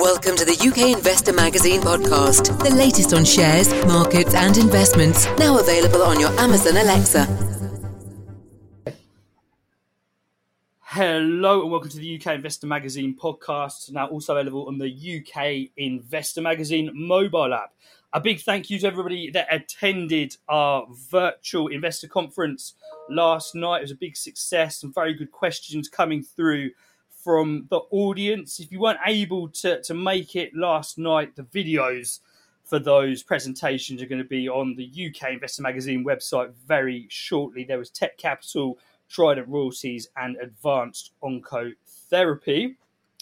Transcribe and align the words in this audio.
Welcome 0.00 0.34
to 0.36 0.46
the 0.46 0.56
UK 0.56 0.96
Investor 0.96 1.34
Magazine 1.34 1.82
podcast, 1.82 2.58
the 2.64 2.70
latest 2.74 3.12
on 3.12 3.22
shares, 3.22 3.68
markets, 3.84 4.34
and 4.34 4.56
investments. 4.56 5.26
Now 5.38 5.58
available 5.58 6.00
on 6.00 6.18
your 6.18 6.30
Amazon 6.40 6.78
Alexa. 6.78 7.26
Hello 10.80 11.60
and 11.60 11.70
welcome 11.70 11.90
to 11.90 11.98
the 11.98 12.16
UK 12.18 12.28
Investor 12.36 12.66
Magazine 12.66 13.14
podcast, 13.14 13.92
now 13.92 14.06
also 14.06 14.34
available 14.34 14.68
on 14.68 14.78
the 14.78 14.88
UK 14.88 15.70
Investor 15.76 16.40
Magazine 16.40 16.90
mobile 16.94 17.52
app. 17.52 17.74
A 18.14 18.20
big 18.22 18.40
thank 18.40 18.70
you 18.70 18.78
to 18.78 18.86
everybody 18.86 19.30
that 19.32 19.48
attended 19.50 20.34
our 20.48 20.86
virtual 21.10 21.68
investor 21.68 22.08
conference 22.08 22.72
last 23.10 23.54
night. 23.54 23.80
It 23.80 23.82
was 23.82 23.90
a 23.90 23.96
big 23.96 24.16
success, 24.16 24.78
some 24.78 24.94
very 24.94 25.12
good 25.12 25.30
questions 25.30 25.90
coming 25.90 26.22
through 26.22 26.70
from 27.22 27.66
the 27.70 27.80
audience. 27.90 28.60
If 28.60 28.72
you 28.72 28.80
weren't 28.80 29.00
able 29.06 29.48
to, 29.48 29.82
to 29.82 29.94
make 29.94 30.36
it 30.36 30.54
last 30.54 30.98
night, 30.98 31.36
the 31.36 31.42
videos 31.42 32.20
for 32.64 32.78
those 32.78 33.22
presentations 33.22 34.00
are 34.00 34.06
going 34.06 34.22
to 34.22 34.28
be 34.28 34.48
on 34.48 34.76
the 34.76 34.86
UK 34.86 35.32
Investor 35.32 35.62
Magazine 35.62 36.04
website 36.04 36.52
very 36.66 37.06
shortly. 37.08 37.64
There 37.64 37.78
was 37.78 37.90
Tekcapital, 37.90 38.76
Trident 39.08 39.48
Royalties, 39.48 40.08
and 40.16 40.36
Advanced 40.36 41.12
Oncotherapy. 41.22 42.76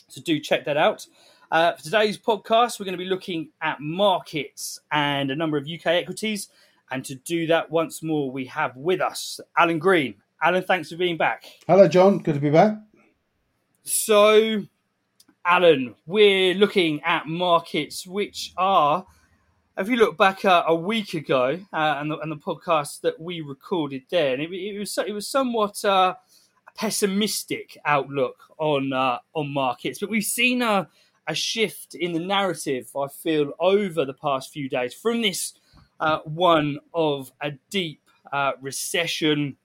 So 0.08 0.20
do 0.20 0.38
check 0.38 0.64
that 0.66 0.76
out. 0.76 1.06
Uh, 1.50 1.72
for 1.72 1.82
today's 1.82 2.18
podcast, 2.18 2.78
we're 2.78 2.84
going 2.84 2.98
to 2.98 3.02
be 3.02 3.08
looking 3.08 3.48
at 3.62 3.80
markets 3.80 4.80
and 4.92 5.30
a 5.30 5.36
number 5.36 5.56
of 5.56 5.66
UK 5.66 5.86
equities. 5.86 6.48
And 6.90 7.04
to 7.06 7.14
do 7.14 7.46
that 7.46 7.70
once 7.70 8.02
more, 8.02 8.30
we 8.30 8.44
have 8.46 8.76
with 8.76 9.00
us 9.00 9.40
Alan 9.56 9.78
Green. 9.78 10.14
Alan, 10.42 10.62
thanks 10.62 10.90
for 10.90 10.96
being 10.96 11.16
back. 11.16 11.44
Hello, 11.66 11.88
John. 11.88 12.18
Good 12.18 12.34
to 12.34 12.40
be 12.40 12.50
back. 12.50 12.87
So, 13.88 14.64
Alan, 15.46 15.94
we're 16.04 16.52
looking 16.52 17.00
at 17.04 17.26
markets 17.26 18.06
which 18.06 18.52
are, 18.58 19.06
if 19.78 19.88
you 19.88 19.96
look 19.96 20.18
back 20.18 20.44
uh, 20.44 20.64
a 20.66 20.74
week 20.74 21.14
ago 21.14 21.58
uh, 21.72 21.96
and, 21.98 22.10
the, 22.10 22.18
and, 22.18 22.30
the, 22.30 22.36
podcast 22.36 23.00
that 23.00 23.18
we 23.18 23.40
recorded 23.40 24.02
then, 24.10 24.42
it, 24.42 24.52
it 24.52 24.78
was 24.78 24.98
it 24.98 25.12
was 25.12 25.26
somewhat 25.26 25.82
uh, 25.86 26.14
a 26.68 26.72
pessimistic 26.76 27.78
outlook 27.86 28.36
on 28.58 28.92
uh, 28.92 29.20
on 29.32 29.54
markets, 29.54 30.00
but 30.00 30.10
we've 30.10 30.22
seen 30.22 30.60
a, 30.60 30.86
a 31.26 31.34
shift 31.34 31.94
in 31.94 32.12
the 32.12 32.20
narrative. 32.20 32.90
I 32.94 33.08
feel 33.08 33.52
over 33.58 34.04
the 34.04 34.12
past 34.12 34.52
few 34.52 34.68
days 34.68 34.92
from 34.92 35.22
this 35.22 35.54
uh, 35.98 36.18
one 36.24 36.78
of 36.92 37.32
a 37.40 37.52
deep 37.70 38.02
uh, 38.34 38.52
recession, 38.60 39.56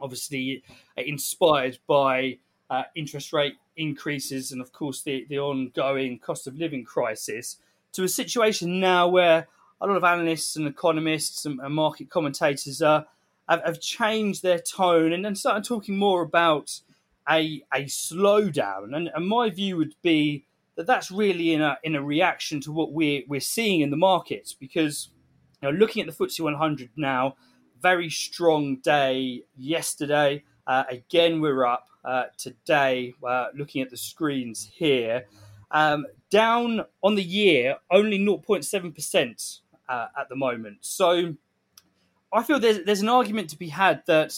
obviously 0.00 0.62
inspired 0.96 1.78
by 1.88 2.38
uh, 2.72 2.84
interest 2.94 3.34
rate 3.34 3.56
increases 3.76 4.50
and, 4.50 4.62
of 4.62 4.72
course, 4.72 5.02
the, 5.02 5.26
the 5.28 5.38
ongoing 5.38 6.18
cost 6.18 6.46
of 6.46 6.56
living 6.56 6.84
crisis, 6.84 7.58
to 7.92 8.02
a 8.02 8.08
situation 8.08 8.80
now 8.80 9.06
where 9.06 9.46
a 9.78 9.86
lot 9.86 9.98
of 9.98 10.04
analysts 10.04 10.56
and 10.56 10.66
economists 10.66 11.44
and, 11.44 11.60
and 11.60 11.74
market 11.74 12.08
commentators 12.08 12.80
are, 12.80 13.04
have, 13.46 13.62
have, 13.62 13.78
changed 13.78 14.42
their 14.42 14.58
tone 14.58 15.12
and, 15.12 15.26
and 15.26 15.36
started 15.36 15.64
talking 15.64 15.98
more 15.98 16.22
about 16.22 16.80
a, 17.28 17.62
a 17.74 17.84
slowdown. 17.84 18.96
And, 18.96 19.10
and 19.14 19.28
my 19.28 19.50
view 19.50 19.76
would 19.76 19.94
be 20.00 20.46
that 20.76 20.86
that's 20.86 21.10
really 21.10 21.52
in 21.52 21.60
a, 21.60 21.76
in 21.82 21.94
a 21.94 22.02
reaction 22.02 22.58
to 22.62 22.72
what 22.72 22.92
we're, 22.92 23.22
we're 23.28 23.40
seeing 23.40 23.82
in 23.82 23.90
the 23.90 23.98
markets 23.98 24.54
because 24.54 25.10
you 25.60 25.70
know, 25.70 25.76
looking 25.76 26.00
at 26.00 26.06
the 26.06 26.24
FTSE 26.24 26.40
100 26.40 26.88
now, 26.96 27.36
very 27.82 28.08
strong 28.08 28.76
day 28.76 29.42
yesterday. 29.58 30.42
Uh, 30.66 30.84
again, 30.88 31.40
we're 31.40 31.64
up 31.64 31.88
uh, 32.04 32.24
today, 32.36 33.14
uh, 33.26 33.46
looking 33.54 33.82
at 33.82 33.90
the 33.90 33.96
screens 33.96 34.70
here. 34.74 35.26
Um, 35.70 36.06
down 36.30 36.84
on 37.02 37.14
the 37.14 37.22
year, 37.22 37.76
only 37.90 38.18
0.7% 38.18 39.60
uh, 39.88 40.06
at 40.18 40.28
the 40.28 40.36
moment. 40.36 40.78
So 40.80 41.34
I 42.32 42.42
feel 42.42 42.58
there's, 42.58 42.84
there's 42.84 43.02
an 43.02 43.08
argument 43.08 43.50
to 43.50 43.58
be 43.58 43.68
had 43.68 44.02
that 44.06 44.34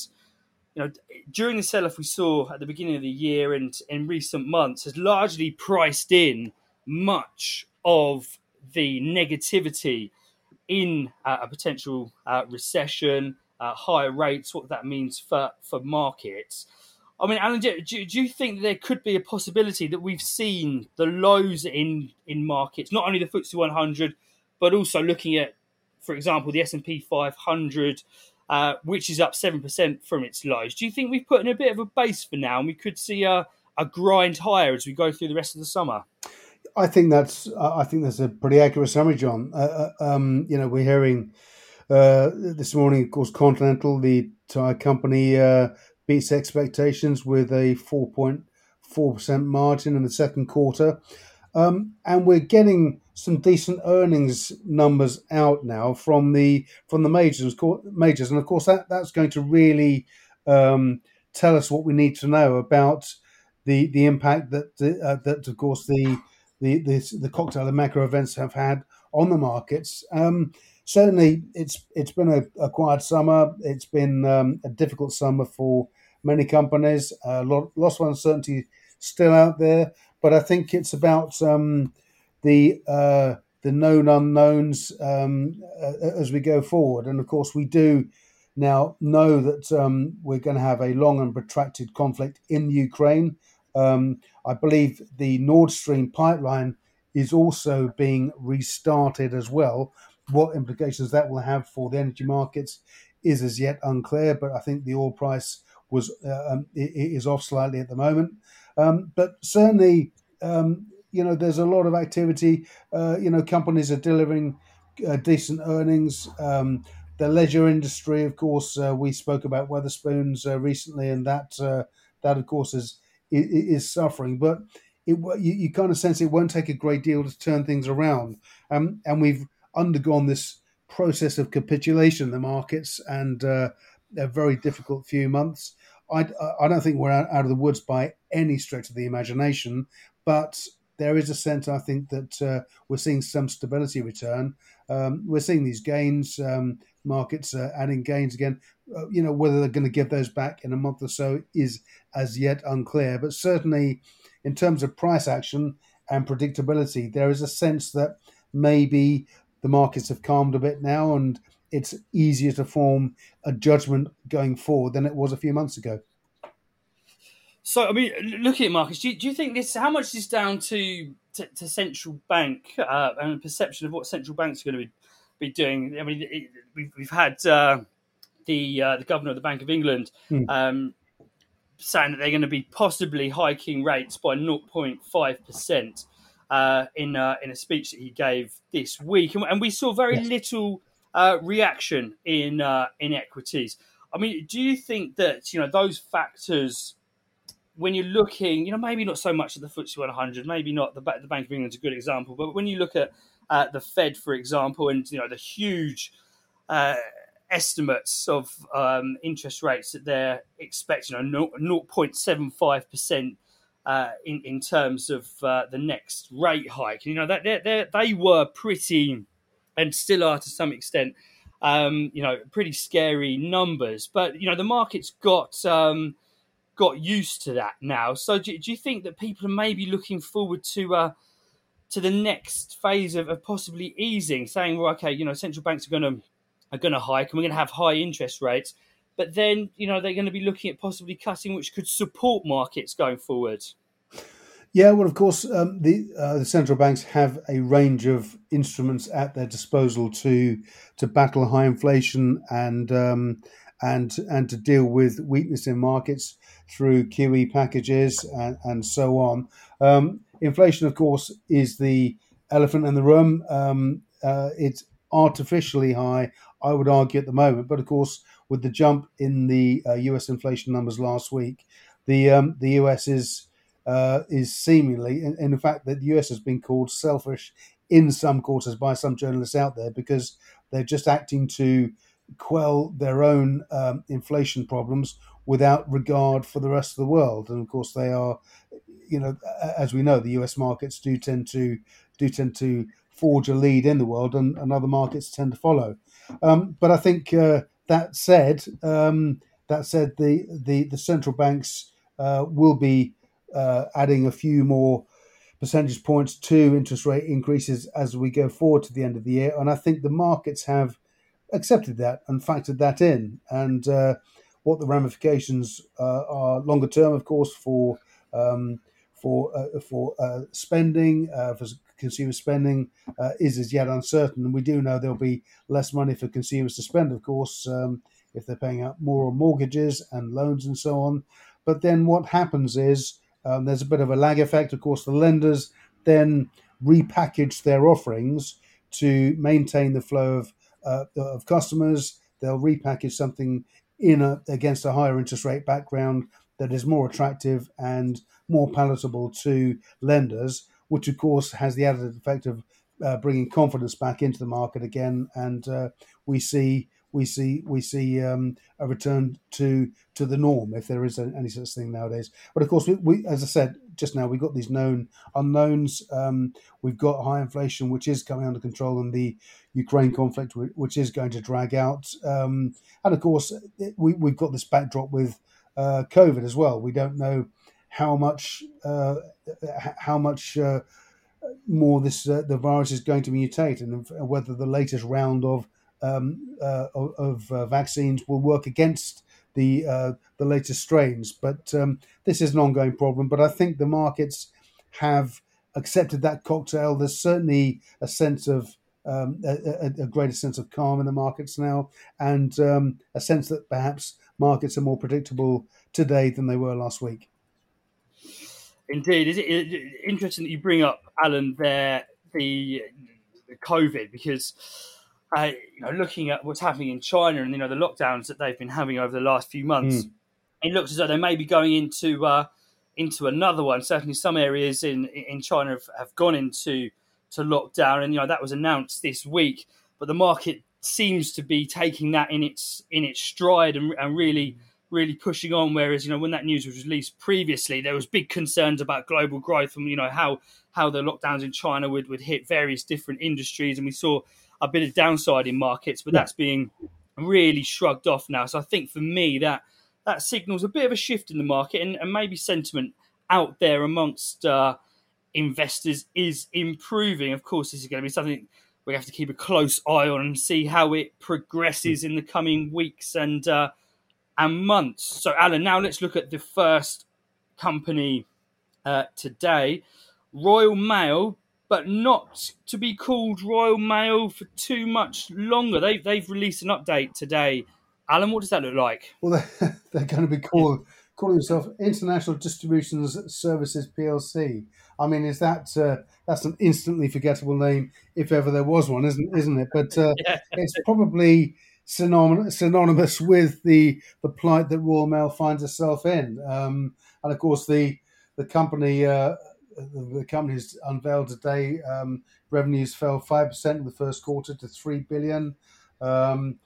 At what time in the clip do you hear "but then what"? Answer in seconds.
331.65-332.27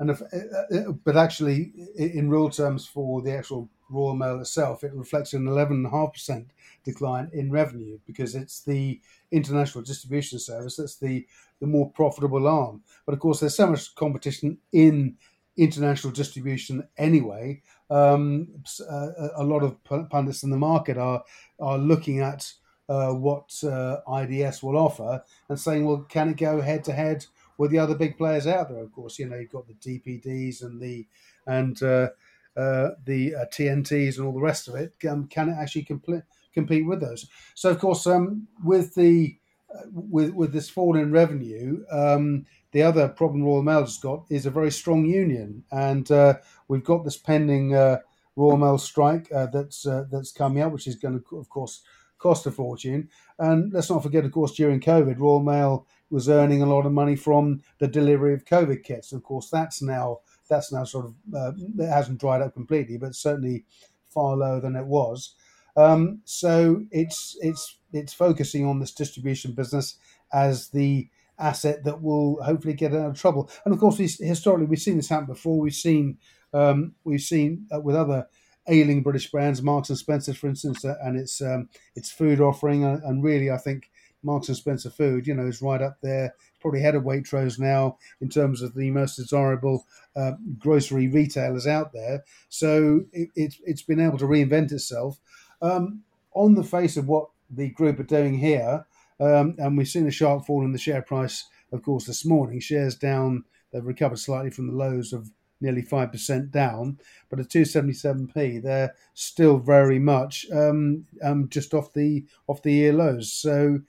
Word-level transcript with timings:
and 0.00 0.10
if, 0.10 0.22
uh, 0.22 0.76
uh, 0.76 0.92
but 1.04 1.16
actually, 1.16 1.72
in 1.96 2.30
real 2.30 2.48
terms, 2.48 2.86
for 2.86 3.20
the 3.20 3.36
actual 3.36 3.68
Royal 3.90 4.16
Mail 4.16 4.40
itself, 4.40 4.82
it 4.82 4.94
reflects 4.94 5.34
an 5.34 5.44
11.5% 5.44 6.46
decline 6.84 7.30
in 7.34 7.50
revenue 7.50 7.98
because 8.06 8.34
it's 8.34 8.62
the 8.62 8.98
international 9.30 9.84
distribution 9.84 10.38
service 10.38 10.76
that's 10.76 10.96
the, 10.96 11.26
the 11.60 11.66
more 11.66 11.90
profitable 11.90 12.48
arm. 12.48 12.82
But 13.04 13.12
of 13.12 13.20
course, 13.20 13.40
there's 13.40 13.56
so 13.56 13.66
much 13.66 13.94
competition 13.94 14.56
in 14.72 15.16
international 15.58 16.14
distribution 16.14 16.88
anyway. 16.96 17.60
Um, 17.90 18.48
uh, 18.80 19.08
a 19.36 19.44
lot 19.44 19.62
of 19.62 19.76
pundits 20.08 20.44
in 20.44 20.50
the 20.50 20.56
market 20.56 20.96
are 20.96 21.22
are 21.58 21.76
looking 21.76 22.20
at 22.20 22.50
uh, 22.88 23.12
what 23.12 23.52
uh, 23.64 23.98
IDS 24.10 24.62
will 24.62 24.78
offer 24.78 25.22
and 25.48 25.60
saying, 25.60 25.84
well, 25.84 26.06
can 26.08 26.30
it 26.30 26.36
go 26.38 26.60
head 26.60 26.84
to 26.84 26.92
head 26.92 27.26
with 27.60 27.70
the 27.70 27.78
other 27.78 27.94
big 27.94 28.16
players 28.16 28.46
out 28.46 28.70
there? 28.70 28.82
Of 28.82 28.90
course, 28.90 29.18
you 29.18 29.28
know 29.28 29.36
you've 29.36 29.52
got 29.52 29.68
the 29.68 29.74
DPDs 29.74 30.62
and 30.62 30.80
the 30.80 31.06
and 31.46 31.80
uh, 31.82 32.08
uh, 32.56 32.92
the 33.04 33.34
uh, 33.34 33.44
TNTs 33.52 34.16
and 34.16 34.26
all 34.26 34.32
the 34.32 34.40
rest 34.40 34.66
of 34.66 34.76
it, 34.76 34.94
um, 35.06 35.26
can 35.26 35.50
it 35.50 35.56
actually 35.60 35.84
compl- 35.84 36.22
compete 36.54 36.86
with 36.86 37.02
those? 37.02 37.26
So, 37.54 37.68
of 37.68 37.78
course, 37.78 38.06
um, 38.06 38.48
with 38.64 38.94
the 38.94 39.36
uh, 39.74 39.82
with 39.92 40.30
with 40.32 40.54
this 40.54 40.70
fall 40.70 40.96
in 40.96 41.12
revenue, 41.12 41.84
um, 41.92 42.46
the 42.72 42.82
other 42.82 43.08
problem 43.08 43.44
Royal 43.44 43.62
Mail 43.62 43.80
has 43.80 43.98
got 43.98 44.24
is 44.30 44.46
a 44.46 44.50
very 44.50 44.70
strong 44.70 45.04
union, 45.04 45.62
and 45.70 46.10
uh, 46.10 46.38
we've 46.68 46.82
got 46.82 47.04
this 47.04 47.18
pending 47.18 47.74
uh, 47.74 47.98
Royal 48.36 48.56
Mail 48.56 48.78
strike 48.78 49.28
that's 49.28 49.82
that's 50.10 50.32
coming 50.32 50.62
up, 50.62 50.72
which 50.72 50.86
is 50.86 50.96
going 50.96 51.20
to, 51.20 51.36
of 51.36 51.50
course, 51.50 51.82
cost 52.20 52.46
a 52.46 52.50
fortune. 52.50 53.08
And 53.38 53.72
let's 53.72 53.90
not 53.90 54.02
forget, 54.02 54.24
of 54.24 54.32
course, 54.32 54.52
during 54.52 54.80
COVID, 54.80 55.18
Royal 55.18 55.40
Mail 55.42 55.86
was 56.10 56.28
earning 56.28 56.62
a 56.62 56.66
lot 56.66 56.86
of 56.86 56.92
money 56.92 57.16
from 57.16 57.62
the 57.78 57.88
delivery 57.88 58.34
of 58.34 58.44
COVID 58.44 58.84
kits. 58.84 59.12
Of 59.12 59.22
course, 59.22 59.48
that's 59.50 59.82
now 59.82 60.18
that's 60.48 60.72
now 60.72 60.84
sort 60.84 61.06
of 61.06 61.14
uh, 61.34 61.52
it 61.78 61.88
hasn't 61.88 62.20
dried 62.20 62.42
up 62.42 62.54
completely, 62.54 62.98
but 62.98 63.14
certainly 63.14 63.64
far 64.08 64.36
lower 64.36 64.60
than 64.60 64.76
it 64.76 64.86
was. 64.86 65.34
Um, 65.76 66.20
so 66.24 66.84
it's 66.90 67.36
it's 67.40 67.78
it's 67.92 68.12
focusing 68.12 68.66
on 68.66 68.80
this 68.80 68.92
distribution 68.92 69.52
business 69.52 69.96
as 70.32 70.68
the 70.68 71.08
asset 71.38 71.84
that 71.84 72.02
will 72.02 72.42
hopefully 72.42 72.74
get 72.74 72.94
out 72.94 73.10
of 73.10 73.18
trouble. 73.18 73.50
And 73.64 73.72
of 73.72 73.80
course, 73.80 73.98
historically 73.98 74.66
we've 74.66 74.78
seen 74.78 74.96
this 74.96 75.08
happen 75.08 75.26
before. 75.26 75.58
We've 75.58 75.72
seen 75.72 76.18
um, 76.52 76.94
we've 77.04 77.20
seen 77.20 77.66
uh, 77.74 77.80
with 77.80 77.96
other 77.96 78.26
ailing 78.68 79.02
British 79.02 79.30
brands, 79.30 79.62
Marks 79.62 79.88
and 79.88 79.98
Spencer, 79.98 80.34
for 80.34 80.48
instance, 80.48 80.84
uh, 80.84 80.96
and 81.02 81.18
its 81.18 81.40
um, 81.40 81.68
its 81.94 82.10
food 82.10 82.40
offering, 82.40 82.84
uh, 82.84 83.00
and 83.04 83.22
really, 83.22 83.50
I 83.50 83.56
think 83.56 83.90
Marks 84.22 84.48
and 84.48 84.56
Spencer 84.56 84.90
food, 84.90 85.26
you 85.26 85.34
know, 85.34 85.46
is 85.46 85.62
right 85.62 85.80
up 85.80 85.98
there, 86.02 86.34
probably 86.60 86.80
head 86.80 86.94
of 86.94 87.04
Waitrose 87.04 87.58
now 87.58 87.98
in 88.20 88.28
terms 88.28 88.62
of 88.62 88.74
the 88.74 88.90
most 88.90 89.16
desirable 89.16 89.86
uh, 90.14 90.32
grocery 90.58 91.08
retailers 91.08 91.66
out 91.66 91.92
there. 91.92 92.24
So 92.48 93.02
it, 93.12 93.30
it's 93.34 93.60
it's 93.64 93.82
been 93.82 94.00
able 94.00 94.18
to 94.18 94.26
reinvent 94.26 94.72
itself. 94.72 95.18
Um, 95.62 96.02
on 96.32 96.54
the 96.54 96.64
face 96.64 96.96
of 96.96 97.08
what 97.08 97.28
the 97.50 97.70
group 97.70 97.98
are 97.98 98.04
doing 98.04 98.38
here, 98.38 98.86
um, 99.18 99.56
and 99.58 99.76
we've 99.76 99.88
seen 99.88 100.06
a 100.06 100.10
sharp 100.10 100.46
fall 100.46 100.64
in 100.64 100.72
the 100.72 100.78
share 100.78 101.02
price, 101.02 101.44
of 101.72 101.82
course, 101.82 102.06
this 102.06 102.24
morning. 102.24 102.60
Shares 102.60 102.94
down, 102.94 103.44
they've 103.72 103.84
recovered 103.84 104.18
slightly 104.18 104.50
from 104.50 104.68
the 104.68 104.76
lows 104.76 105.12
of 105.12 105.30
nearly 105.60 105.82
5% 105.82 106.50
down, 106.50 106.98
but 107.28 107.40
at 107.40 107.48
277p, 107.48 108.62
they're 108.62 108.94
still 109.14 109.58
very 109.58 109.98
much 109.98 110.46
um, 110.52 111.06
um, 111.22 111.48
just 111.48 111.74
off 111.74 111.92
the 111.92 112.24
off 112.46 112.62
the 112.62 112.72
year 112.72 112.92
lows. 112.92 113.32
So 113.32 113.80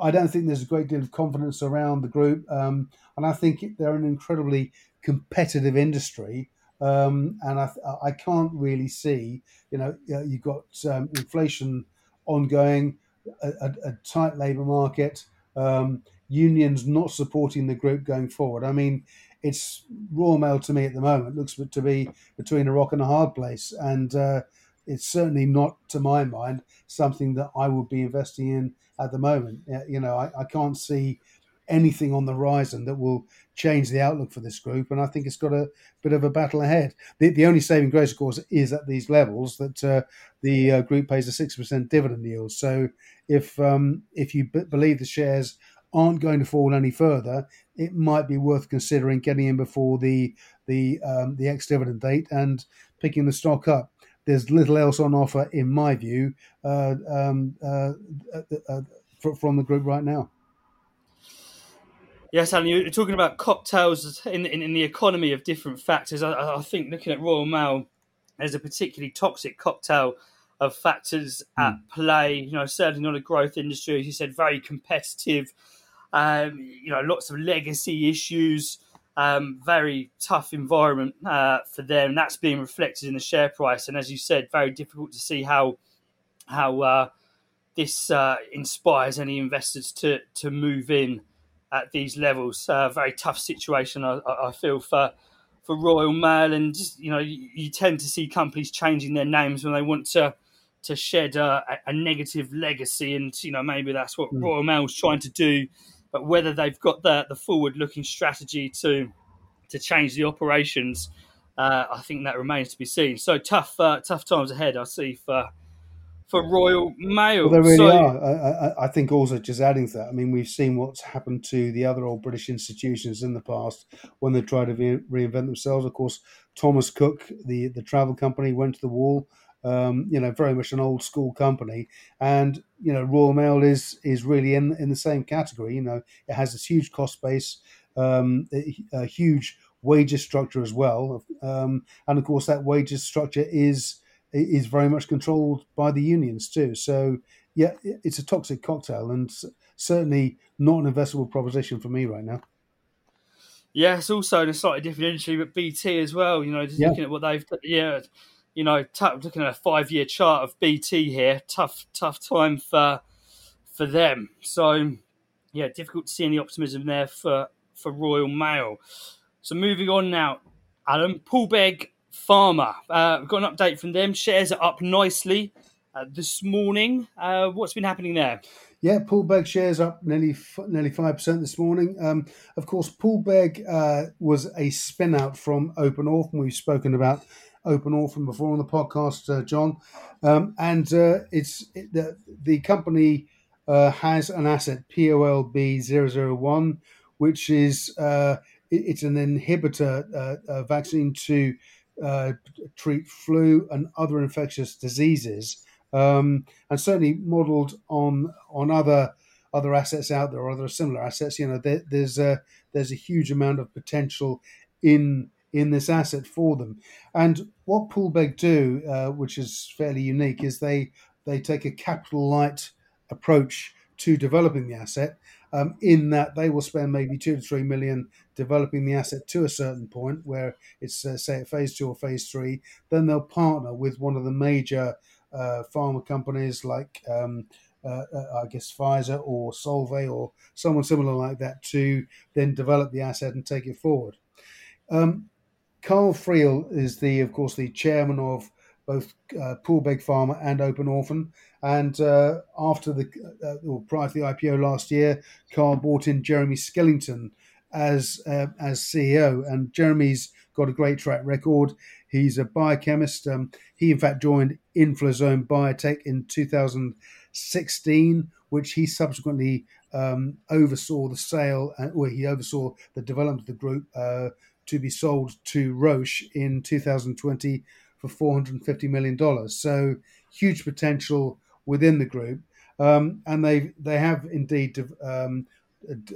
I 0.00 0.10
don't 0.10 0.28
think 0.28 0.46
there's 0.46 0.62
a 0.62 0.66
great 0.66 0.88
deal 0.88 1.00
of 1.02 1.10
confidence 1.10 1.62
around 1.62 2.02
the 2.02 2.08
group, 2.08 2.50
um, 2.50 2.90
and 3.16 3.24
I 3.24 3.32
think 3.32 3.64
they're 3.78 3.94
an 3.94 4.04
incredibly 4.04 4.72
competitive 5.02 5.76
industry. 5.76 6.50
Um, 6.80 7.38
and 7.42 7.60
I, 7.60 7.70
I 8.02 8.10
can't 8.10 8.52
really 8.54 8.88
see, 8.88 9.42
you 9.70 9.76
know, 9.76 9.94
you've 10.06 10.40
got 10.40 10.64
um, 10.90 11.10
inflation 11.14 11.84
ongoing, 12.24 12.96
a, 13.42 13.48
a, 13.48 13.74
a 13.88 13.98
tight 14.02 14.38
labour 14.38 14.64
market, 14.64 15.26
um, 15.56 16.02
unions 16.28 16.86
not 16.86 17.10
supporting 17.10 17.66
the 17.66 17.74
group 17.74 18.04
going 18.04 18.28
forward. 18.28 18.64
I 18.64 18.72
mean, 18.72 19.04
it's 19.42 19.84
Royal 20.12 20.38
Mail 20.38 20.58
to 20.60 20.72
me 20.72 20.84
at 20.86 20.94
the 20.94 21.00
moment 21.00 21.36
looks 21.36 21.54
to 21.54 21.82
be 21.82 22.10
between 22.36 22.68
a 22.68 22.72
rock 22.72 22.92
and 22.92 23.02
a 23.02 23.06
hard 23.06 23.34
place, 23.34 23.72
and 23.72 24.14
uh, 24.14 24.42
it's 24.86 25.06
certainly 25.06 25.46
not, 25.46 25.76
to 25.88 26.00
my 26.00 26.24
mind, 26.24 26.62
something 26.86 27.34
that 27.34 27.50
I 27.56 27.68
would 27.68 27.88
be 27.88 28.02
investing 28.02 28.48
in 28.48 28.74
at 28.98 29.12
the 29.12 29.18
moment. 29.18 29.60
You 29.88 30.00
know, 30.00 30.16
I, 30.16 30.30
I 30.38 30.44
can't 30.44 30.76
see 30.76 31.20
anything 31.68 32.12
on 32.12 32.26
the 32.26 32.34
horizon 32.34 32.84
that 32.84 32.96
will 32.96 33.26
change 33.54 33.90
the 33.90 34.00
outlook 34.00 34.32
for 34.32 34.40
this 34.40 34.58
group. 34.58 34.90
And 34.90 35.00
I 35.00 35.06
think 35.06 35.26
it's 35.26 35.36
got 35.36 35.52
a 35.52 35.68
bit 36.02 36.12
of 36.12 36.24
a 36.24 36.30
battle 36.30 36.62
ahead. 36.62 36.94
The, 37.18 37.30
the 37.30 37.46
only 37.46 37.60
saving 37.60 37.90
grace, 37.90 38.10
of 38.10 38.18
course, 38.18 38.40
is 38.50 38.72
at 38.72 38.88
these 38.88 39.08
levels 39.08 39.56
that 39.58 39.84
uh, 39.84 40.02
the 40.42 40.72
uh, 40.72 40.82
group 40.82 41.08
pays 41.08 41.28
a 41.28 41.32
six 41.32 41.56
percent 41.56 41.88
dividend 41.88 42.24
yield. 42.24 42.52
So 42.52 42.88
if 43.28 43.58
um, 43.60 44.02
if 44.12 44.34
you 44.34 44.50
b- 44.52 44.64
believe 44.68 44.98
the 44.98 45.04
shares 45.04 45.58
aren't 45.92 46.20
going 46.20 46.40
to 46.40 46.44
fall 46.44 46.74
any 46.74 46.90
further, 46.90 47.46
it 47.80 47.94
might 47.94 48.28
be 48.28 48.36
worth 48.36 48.68
considering 48.68 49.20
getting 49.20 49.48
in 49.48 49.56
before 49.56 49.98
the 49.98 50.34
the 50.66 51.00
um, 51.02 51.36
the 51.36 51.48
ex 51.48 51.66
dividend 51.66 52.00
date 52.00 52.26
and 52.30 52.64
picking 53.00 53.26
the 53.26 53.32
stock 53.32 53.66
up 53.66 53.90
there's 54.26 54.50
little 54.50 54.78
else 54.78 55.00
on 55.00 55.14
offer, 55.14 55.48
in 55.52 55.68
my 55.68 55.94
view, 55.94 56.34
uh, 56.64 56.94
um, 57.08 57.56
uh, 57.62 57.92
uh, 58.68 58.82
from 59.38 59.56
the 59.56 59.62
group 59.62 59.84
right 59.84 60.04
now. 60.04 60.30
Yes, 62.32 62.52
Alan, 62.52 62.68
you're 62.68 62.90
talking 62.90 63.14
about 63.14 63.38
cocktails 63.38 64.24
in, 64.26 64.46
in, 64.46 64.62
in 64.62 64.72
the 64.72 64.84
economy 64.84 65.32
of 65.32 65.42
different 65.42 65.80
factors. 65.80 66.22
I, 66.22 66.32
I, 66.32 66.62
think 66.62 66.90
looking 66.90 67.12
at 67.12 67.20
Royal 67.20 67.44
Mail, 67.44 67.86
there's 68.38 68.54
a 68.54 68.60
particularly 68.60 69.10
toxic 69.10 69.58
cocktail 69.58 70.14
of 70.60 70.76
factors 70.76 71.42
mm. 71.58 71.64
at 71.64 71.74
play. 71.92 72.34
You 72.34 72.52
know, 72.52 72.66
certainly 72.66 73.00
not 73.00 73.16
a 73.16 73.20
growth 73.20 73.56
industry, 73.56 73.98
as 73.98 74.06
you 74.06 74.12
said, 74.12 74.36
very 74.36 74.60
competitive. 74.60 75.52
Um, 76.12 76.58
you 76.58 76.90
know, 76.90 77.00
lots 77.02 77.30
of 77.30 77.38
legacy 77.38 78.08
issues 78.08 78.78
um, 79.16 79.60
very 79.64 80.10
tough 80.20 80.52
environment 80.52 81.14
uh, 81.26 81.58
for 81.70 81.82
them. 81.82 82.14
That's 82.14 82.36
being 82.36 82.60
reflected 82.60 83.08
in 83.08 83.14
the 83.14 83.20
share 83.20 83.48
price, 83.48 83.88
and 83.88 83.96
as 83.96 84.10
you 84.10 84.16
said, 84.16 84.48
very 84.50 84.70
difficult 84.70 85.12
to 85.12 85.18
see 85.18 85.42
how 85.42 85.78
how 86.46 86.80
uh, 86.80 87.08
this 87.74 88.10
uh, 88.10 88.36
inspires 88.52 89.18
any 89.18 89.38
investors 89.38 89.92
to 89.92 90.20
to 90.36 90.50
move 90.50 90.90
in 90.90 91.20
at 91.72 91.90
these 91.92 92.16
levels. 92.16 92.66
Uh, 92.68 92.88
very 92.88 93.12
tough 93.12 93.38
situation, 93.38 94.04
I, 94.04 94.20
I, 94.26 94.52
feel 94.52 94.80
for 94.80 95.12
for 95.64 95.76
Royal 95.76 96.12
Mail, 96.12 96.54
and 96.54 96.74
just, 96.74 96.98
you 96.98 97.10
know 97.10 97.18
you, 97.18 97.48
you, 97.54 97.70
tend 97.70 98.00
to 98.00 98.08
see 98.08 98.26
companies 98.26 98.70
changing 98.70 99.14
their 99.14 99.26
names 99.26 99.64
when 99.64 99.74
they 99.74 99.82
want 99.82 100.06
to 100.12 100.34
to 100.84 100.96
shed 100.96 101.36
a, 101.36 101.62
a 101.86 101.92
negative 101.92 102.54
legacy, 102.54 103.16
and 103.16 103.34
you 103.44 103.52
know 103.52 103.62
maybe 103.62 103.92
that's 103.92 104.16
what 104.16 104.32
mm. 104.32 104.42
Royal 104.42 104.62
Mail's 104.62 104.94
trying 104.94 105.18
to 105.18 105.30
do 105.30 105.66
but 106.12 106.26
whether 106.26 106.52
they've 106.52 106.78
got 106.78 107.02
the 107.02 107.26
the 107.28 107.36
forward 107.36 107.76
looking 107.76 108.04
strategy 108.04 108.68
to 108.80 109.12
to 109.70 109.78
change 109.78 110.14
the 110.14 110.24
operations, 110.24 111.10
uh, 111.56 111.84
I 111.92 112.00
think 112.02 112.24
that 112.24 112.36
remains 112.36 112.70
to 112.70 112.78
be 112.78 112.84
seen. 112.84 113.16
So 113.18 113.38
tough 113.38 113.78
uh, 113.78 114.00
tough 114.00 114.24
times 114.24 114.50
ahead. 114.50 114.76
I 114.76 114.84
see 114.84 115.14
for 115.14 115.50
for 116.30 116.48
Royal 116.48 116.94
Mail. 116.96 117.50
Well, 117.50 117.50
there 117.50 117.62
really 117.62 117.76
so, 117.76 117.90
are. 117.90 118.78
I, 118.78 118.84
I, 118.84 118.88
think 118.88 119.10
also 119.10 119.38
just 119.38 119.60
adding 119.60 119.88
to 119.88 119.98
that. 119.98 120.08
I 120.08 120.12
mean, 120.12 120.30
we've 120.30 120.46
seen 120.46 120.76
what's 120.76 121.00
happened 121.02 121.44
to 121.46 121.72
the 121.72 121.84
other 121.84 122.04
old 122.04 122.22
British 122.22 122.48
institutions 122.48 123.24
in 123.24 123.34
the 123.34 123.40
past 123.40 123.86
when 124.20 124.32
they 124.32 124.40
tried 124.40 124.66
to 124.66 124.74
re- 124.74 125.26
reinvent 125.26 125.46
themselves. 125.46 125.84
Of 125.84 125.92
course, 125.92 126.20
Thomas 126.54 126.90
Cook, 126.90 127.28
the 127.44 127.68
the 127.68 127.82
travel 127.82 128.14
company, 128.14 128.52
went 128.52 128.76
to 128.76 128.80
the 128.80 128.88
wall. 128.88 129.28
Um, 129.62 130.06
you 130.10 130.20
know, 130.20 130.30
very 130.30 130.54
much 130.54 130.72
an 130.72 130.80
old 130.80 131.02
school 131.02 131.32
company, 131.34 131.88
and 132.18 132.62
you 132.80 132.92
know, 132.92 133.02
Royal 133.02 133.34
Mail 133.34 133.62
is 133.62 133.98
is 134.02 134.24
really 134.24 134.54
in 134.54 134.74
in 134.78 134.88
the 134.88 134.96
same 134.96 135.24
category. 135.24 135.74
You 135.74 135.82
know, 135.82 136.02
it 136.28 136.34
has 136.34 136.52
this 136.52 136.64
huge 136.64 136.92
cost 136.92 137.20
base, 137.20 137.58
um, 137.96 138.48
a, 138.52 138.76
a, 138.92 139.04
huge 139.04 139.58
wages 139.82 140.22
structure 140.22 140.62
as 140.62 140.72
well, 140.72 141.24
um, 141.42 141.84
and 142.08 142.18
of 142.18 142.24
course, 142.24 142.46
that 142.46 142.64
wages 142.64 143.02
structure 143.02 143.44
is 143.50 143.96
is 144.32 144.66
very 144.66 144.88
much 144.88 145.08
controlled 145.08 145.64
by 145.76 145.90
the 145.90 146.02
unions 146.02 146.48
too. 146.48 146.74
So 146.74 147.18
yeah, 147.54 147.72
it's 147.82 148.18
a 148.18 148.24
toxic 148.24 148.62
cocktail 148.62 149.10
and 149.10 149.30
certainly 149.76 150.38
not 150.58 150.84
an 150.84 150.92
investable 150.92 151.30
proposition 151.30 151.80
for 151.80 151.88
me 151.88 152.06
right 152.06 152.24
now. 152.24 152.40
Yeah, 153.72 153.98
it's 153.98 154.10
also 154.10 154.42
in 154.42 154.48
a 154.48 154.54
slightly 154.54 154.80
different 154.80 155.08
industry, 155.08 155.36
but 155.36 155.54
BT 155.54 156.00
as 156.00 156.12
well. 156.12 156.44
You 156.44 156.52
know, 156.52 156.66
just 156.66 156.80
yeah. 156.80 156.88
looking 156.88 157.04
at 157.04 157.10
what 157.10 157.22
they've, 157.22 157.44
yeah, 157.62 158.00
you 158.54 158.64
know, 158.64 158.84
tough, 158.92 159.22
looking 159.24 159.42
at 159.42 159.48
a 159.48 159.54
five-year 159.54 160.04
chart 160.04 160.42
of 160.42 160.58
BT 160.60 161.10
here, 161.10 161.40
tough, 161.48 161.86
tough 161.94 162.18
time 162.20 162.58
for 162.58 163.00
for 163.72 163.86
them. 163.86 164.30
So, 164.40 164.92
yeah, 165.52 165.68
difficult 165.68 166.06
to 166.06 166.12
see 166.12 166.24
any 166.24 166.38
optimism 166.38 166.86
there 166.86 167.06
for 167.06 167.48
for 167.74 167.92
Royal 167.92 168.28
Mail. 168.28 168.76
So, 169.42 169.54
moving 169.54 169.88
on 169.88 170.10
now, 170.10 170.40
Alan 170.86 171.20
Poolbeg 171.20 171.88
Pharma. 172.12 172.74
Uh, 172.88 173.18
we've 173.20 173.28
got 173.28 173.44
an 173.44 173.56
update 173.56 173.78
from 173.78 173.92
them. 173.92 174.12
Shares 174.12 174.52
are 174.52 174.62
up 174.62 174.80
nicely 174.82 175.52
uh, 175.94 176.04
this 176.10 176.42
morning. 176.42 177.06
Uh, 177.16 177.48
what's 177.48 177.74
been 177.74 177.84
happening 177.84 178.14
there? 178.14 178.40
Yeah, 178.82 179.00
Poolbeg 179.00 179.46
shares 179.46 179.78
up 179.78 180.02
nearly 180.02 180.34
nearly 180.66 180.90
five 180.90 181.16
percent 181.16 181.40
this 181.40 181.58
morning. 181.58 181.96
Um, 182.00 182.26
of 182.56 182.64
course, 182.66 182.88
Poolbeg 182.88 183.62
uh, 183.68 184.10
was 184.18 184.50
a 184.56 184.70
spin 184.70 185.14
out 185.14 185.36
from 185.36 185.74
Open 185.76 186.08
Orphan. 186.08 186.38
We've 186.38 186.54
spoken 186.54 186.94
about 186.94 187.24
Open 187.64 187.92
Orphan 187.92 188.24
before 188.24 188.52
on 188.52 188.58
the 188.58 188.64
podcast, 188.64 189.28
uh, 189.28 189.42
John, 189.44 189.76
um, 190.22 190.54
and 190.58 190.92
uh, 190.92 191.20
it's 191.30 191.66
it, 191.74 191.92
the 191.92 192.16
the 192.42 192.60
company 192.60 193.26
uh, 193.68 193.90
has 193.90 194.30
an 194.30 194.46
asset 194.46 194.84
POLB 194.88 195.80
001, 196.38 196.78
which 197.18 197.50
is 197.50 197.94
it, 197.98 198.38
it's 198.70 199.02
an 199.02 199.14
inhibitor 199.14 200.66
vaccine 200.68 201.12
to 201.14 201.54
treat 202.76 203.06
flu 203.06 203.68
and 203.70 203.88
other 203.96 204.18
infectious 204.20 204.74
diseases 204.74 205.64
um, 205.92 206.44
and 206.68 206.80
certainly 206.80 207.14
modelled 207.14 207.74
on 207.88 208.32
on 208.48 208.70
other 208.70 209.12
other 209.52 209.74
assets 209.74 210.10
out 210.10 210.30
there 210.30 210.40
or 210.40 210.50
other 210.50 210.68
similar 210.68 211.02
assets. 211.02 211.38
You 211.38 211.48
know, 211.48 211.58
there, 211.58 211.82
there's 211.90 212.18
a 212.18 212.42
there's 212.72 212.92
a 212.92 212.96
huge 212.96 213.30
amount 213.30 213.60
of 213.60 213.72
potential 213.74 214.42
in 214.82 215.30
in 215.52 215.70
this 215.70 215.88
asset 215.88 216.26
for 216.26 216.56
them. 216.56 216.80
And 217.14 217.52
what 217.64 217.90
Poolbeg 217.90 218.36
do, 218.36 218.82
uh, 218.88 219.08
which 219.08 219.38
is 219.38 219.72
fairly 219.76 220.02
unique, 220.02 220.44
is 220.44 220.58
they 220.58 220.92
they 221.26 221.40
take 221.40 221.64
a 221.64 221.70
capital 221.70 222.28
light 222.28 222.70
approach 223.10 223.74
to 223.98 224.16
developing 224.16 224.68
the 224.68 224.74
asset. 224.74 225.18
Um, 225.52 225.74
in 225.82 226.10
that 226.10 226.36
they 226.36 226.48
will 226.48 226.60
spend 226.60 226.92
maybe 226.92 227.18
two 227.18 227.34
to 227.34 227.42
three 227.42 227.64
million 227.64 228.08
developing 228.36 228.86
the 228.86 228.94
asset 228.94 229.26
to 229.26 229.44
a 229.44 229.48
certain 229.48 229.88
point 229.88 230.20
where 230.24 230.56
it's 230.80 231.04
uh, 231.04 231.16
say 231.16 231.40
at 231.40 231.48
phase 231.48 231.76
two 231.76 231.88
or 231.88 231.96
phase 231.96 232.30
three. 232.30 232.62
Then 232.88 233.06
they'll 233.06 233.20
partner 233.20 233.74
with 233.74 233.98
one 233.98 234.16
of 234.16 234.24
the 234.24 234.30
major 234.30 234.94
uh, 235.32 235.64
pharma 235.74 236.06
companies 236.06 236.64
like 236.64 237.02
um, 237.08 237.46
uh, 237.84 238.04
uh, 238.14 238.42
I 238.42 238.46
guess 238.46 238.74
Pfizer 238.76 239.20
or 239.24 239.52
Solvay 239.52 240.12
or 240.12 240.32
someone 240.54 240.84
similar 240.84 241.14
like 241.14 241.38
that 241.38 241.62
to 241.64 242.06
then 242.34 242.54
develop 242.54 242.92
the 242.92 243.00
asset 243.00 243.34
and 243.34 243.44
take 243.44 243.66
it 243.66 243.78
forward. 243.78 244.16
Um, 244.90 245.30
Karl 245.82 246.12
Friel 246.12 246.70
is 246.70 246.98
the, 246.98 247.20
of 247.20 247.32
course, 247.32 247.54
the 247.54 247.70
chairman 247.70 248.18
of 248.18 248.50
both 248.86 249.14
uh, 249.40 249.54
Poolbeg 249.64 250.04
Pharma 250.04 250.38
and 250.42 250.60
Open 250.60 250.88
Orphan. 250.88 251.32
And 251.62 251.98
uh, 252.00 252.40
after 252.58 252.92
the, 252.92 253.08
uh, 253.44 253.66
or 253.66 253.82
prior 253.82 254.08
to 254.08 254.14
the 254.14 254.20
IPO 254.20 254.60
last 254.60 254.90
year, 254.90 255.22
Carl 255.52 255.76
brought 255.76 256.08
in 256.08 256.22
Jeremy 256.22 256.56
Skillington 256.56 257.30
as 257.72 258.20
uh, 258.26 258.46
as 258.58 258.80
CEO, 258.80 259.46
and 259.46 259.72
Jeremy's 259.72 260.32
got 260.54 260.68
a 260.68 260.72
great 260.72 260.98
track 260.98 261.20
record. 261.24 261.72
He's 262.08 262.38
a 262.38 262.44
biochemist. 262.44 263.28
Um, 263.28 263.52
he, 263.76 263.92
in 263.92 263.98
fact, 263.98 264.22
joined 264.22 264.58
Inflazome 264.76 265.46
Biotech 265.46 265.98
in 266.04 266.24
2016, 266.24 268.30
which 268.48 268.72
he 268.72 268.86
subsequently 268.86 269.66
um, 269.92 270.38
oversaw 270.50 271.08
the 271.08 271.16
sale, 271.16 271.72
uh, 271.78 271.88
or 271.94 272.08
he 272.08 272.26
oversaw 272.26 272.74
the 272.94 273.02
development 273.02 273.40
of 273.40 273.46
the 273.46 273.52
group 273.52 273.84
uh, 273.94 274.30
to 274.70 274.78
be 274.78 274.90
sold 274.90 275.32
to 275.44 275.74
Roche 275.74 276.24
in 276.34 276.62
2020 276.62 277.64
for 277.98 278.08
450 278.08 278.88
million 278.88 279.16
dollars. 279.16 279.56
So 279.56 279.96
huge 280.32 280.64
potential 280.64 281.38
within 281.66 281.98
the 281.98 282.06
group, 282.06 282.40
um, 282.78 283.22
and 283.26 283.44
they 283.44 283.72
they 283.78 283.98
have 283.98 284.24
indeed 284.30 284.78
um, 285.02 285.46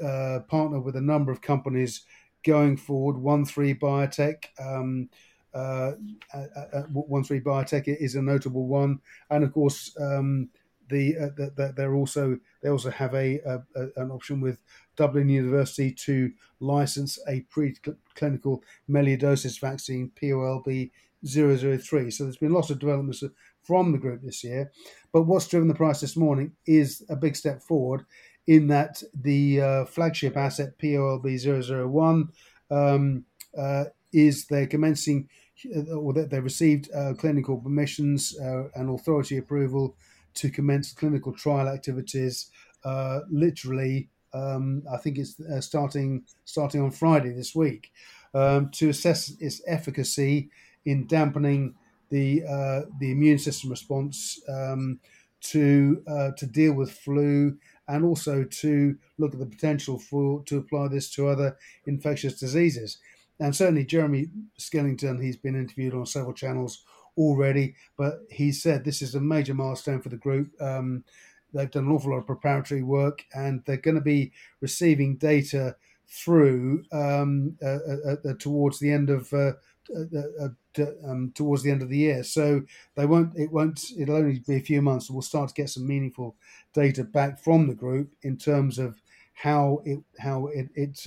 uh, 0.02 0.40
partnered 0.48 0.84
with 0.84 0.96
a 0.96 1.00
number 1.00 1.32
of 1.32 1.40
companies 1.40 2.02
going 2.44 2.76
forward. 2.76 3.18
One 3.18 3.44
Three 3.44 3.74
Biotech. 3.74 4.46
Um, 4.58 5.10
uh, 5.52 5.92
uh, 6.32 6.46
uh, 6.72 6.82
One 6.90 7.22
Three 7.22 7.40
Biotech 7.40 7.86
is 7.86 8.16
a 8.16 8.22
notable 8.22 8.66
one, 8.66 9.00
and 9.30 9.44
of 9.44 9.52
course, 9.52 9.96
um, 10.00 10.48
the, 10.88 11.16
uh, 11.16 11.28
the, 11.36 11.52
the, 11.56 11.74
they're 11.76 11.94
also 11.94 12.38
they 12.62 12.68
also 12.68 12.90
have 12.90 13.14
a, 13.14 13.40
a, 13.46 13.88
an 13.96 14.10
option 14.10 14.40
with 14.40 14.58
Dublin 14.96 15.28
University 15.28 15.90
to 15.92 16.32
license 16.60 17.18
a 17.28 17.44
preclinical 17.54 18.60
melioidosis 18.88 19.60
vaccine 19.60 20.10
POLB 20.20 20.90
003. 21.26 22.10
So 22.10 22.24
there's 22.24 22.36
been 22.36 22.52
lots 22.52 22.70
of 22.70 22.78
developments 22.78 23.22
from 23.62 23.92
the 23.92 23.98
group 23.98 24.22
this 24.22 24.44
year, 24.44 24.70
but 25.12 25.22
what's 25.22 25.48
driven 25.48 25.68
the 25.68 25.74
price 25.74 26.00
this 26.00 26.16
morning 26.16 26.52
is 26.66 27.02
a 27.08 27.16
big 27.16 27.34
step 27.34 27.62
forward 27.62 28.04
in 28.46 28.66
that 28.68 29.02
the 29.14 29.60
uh, 29.60 29.84
flagship 29.86 30.36
asset 30.36 30.78
POLB 30.78 31.24
001 31.38 32.28
um, 32.70 33.24
uh, 33.56 33.84
is 34.12 34.46
they're 34.46 34.66
commencing 34.66 35.28
uh, 35.74 35.94
or 35.94 36.12
that 36.12 36.30
they 36.30 36.40
received 36.40 36.90
uh, 36.94 37.14
clinical 37.14 37.56
permissions 37.56 38.38
uh, 38.38 38.64
and 38.74 38.90
authority 38.90 39.38
approval 39.38 39.96
to 40.34 40.50
commence 40.50 40.92
clinical 40.92 41.32
trial 41.32 41.68
activities. 41.68 42.50
Uh, 42.84 43.20
literally, 43.30 44.08
um, 44.32 44.82
I 44.92 44.96
think 44.96 45.18
it's 45.18 45.38
uh, 45.40 45.60
starting 45.60 46.24
starting 46.44 46.82
on 46.82 46.90
Friday 46.90 47.32
this 47.32 47.54
week 47.54 47.92
um, 48.34 48.70
to 48.72 48.88
assess 48.88 49.32
its 49.40 49.62
efficacy 49.66 50.50
in 50.84 51.06
dampening 51.06 51.74
the 52.10 52.42
uh, 52.44 52.80
the 53.00 53.12
immune 53.12 53.38
system 53.38 53.70
response 53.70 54.40
um, 54.48 55.00
to 55.40 56.02
to 56.36 56.46
deal 56.46 56.72
with 56.72 56.92
flu 56.92 57.56
and 57.88 58.04
also 58.04 58.44
to 58.44 58.96
look 59.18 59.34
at 59.34 59.40
the 59.40 59.46
potential 59.46 59.98
for 59.98 60.42
to 60.44 60.58
apply 60.58 60.88
this 60.88 61.10
to 61.10 61.28
other 61.28 61.56
infectious 61.86 62.38
diseases. 62.38 62.98
And 63.40 63.54
certainly 63.54 63.84
Jeremy 63.84 64.28
Skillington, 64.58 65.22
he's 65.22 65.36
been 65.36 65.56
interviewed 65.56 65.94
on 65.94 66.06
several 66.06 66.34
channels 66.34 66.84
already, 67.16 67.74
but 67.96 68.20
he 68.31 68.53
said 68.53 68.85
this 68.85 69.03
is 69.03 69.14
a 69.14 69.20
major 69.20 69.55
milestone 69.55 70.00
for 70.00 70.09
the 70.09 70.16
group. 70.16 70.50
Um, 70.61 71.05
they've 71.53 71.70
done 71.70 71.87
an 71.87 71.92
awful 71.92 72.11
lot 72.11 72.18
of 72.18 72.27
preparatory 72.27 72.83
work, 72.83 73.24
and 73.35 73.62
they're 73.64 73.77
going 73.77 73.94
to 73.96 74.00
be 74.00 74.33
receiving 74.61 75.16
data 75.16 75.77
through 76.09 76.85
um, 76.92 77.57
uh, 77.62 77.66
uh, 77.66 78.16
uh, 78.24 78.35
towards 78.38 78.79
the 78.79 78.90
end 78.90 79.11
of 79.11 79.33
uh, 79.33 79.53
uh, 79.94 80.48
uh, 80.79 80.85
um, 81.07 81.31
towards 81.35 81.62
the 81.62 81.70
end 81.70 81.83
of 81.83 81.88
the 81.88 81.98
year. 81.98 82.22
So 82.22 82.62
they 82.94 83.07
won't. 83.07 83.37
It 83.37 83.53
won't. 83.53 83.81
It'll 83.98 84.16
only 84.16 84.40
be 84.40 84.57
a 84.57 84.61
few 84.61 84.83
months. 84.83 85.11
We'll 85.11 85.22
start 85.22 85.48
to 85.48 85.55
get 85.55 85.70
some 85.70 85.87
meaningful 85.87 86.37
data 86.72 87.05
back 87.05 87.38
from 87.38 87.68
the 87.68 87.74
group 87.74 88.12
in 88.22 88.37
terms 88.37 88.79
of 88.79 89.00
how 89.35 89.83
it 89.85 90.00
how 90.18 90.46
it, 90.46 90.68
it 90.74 91.07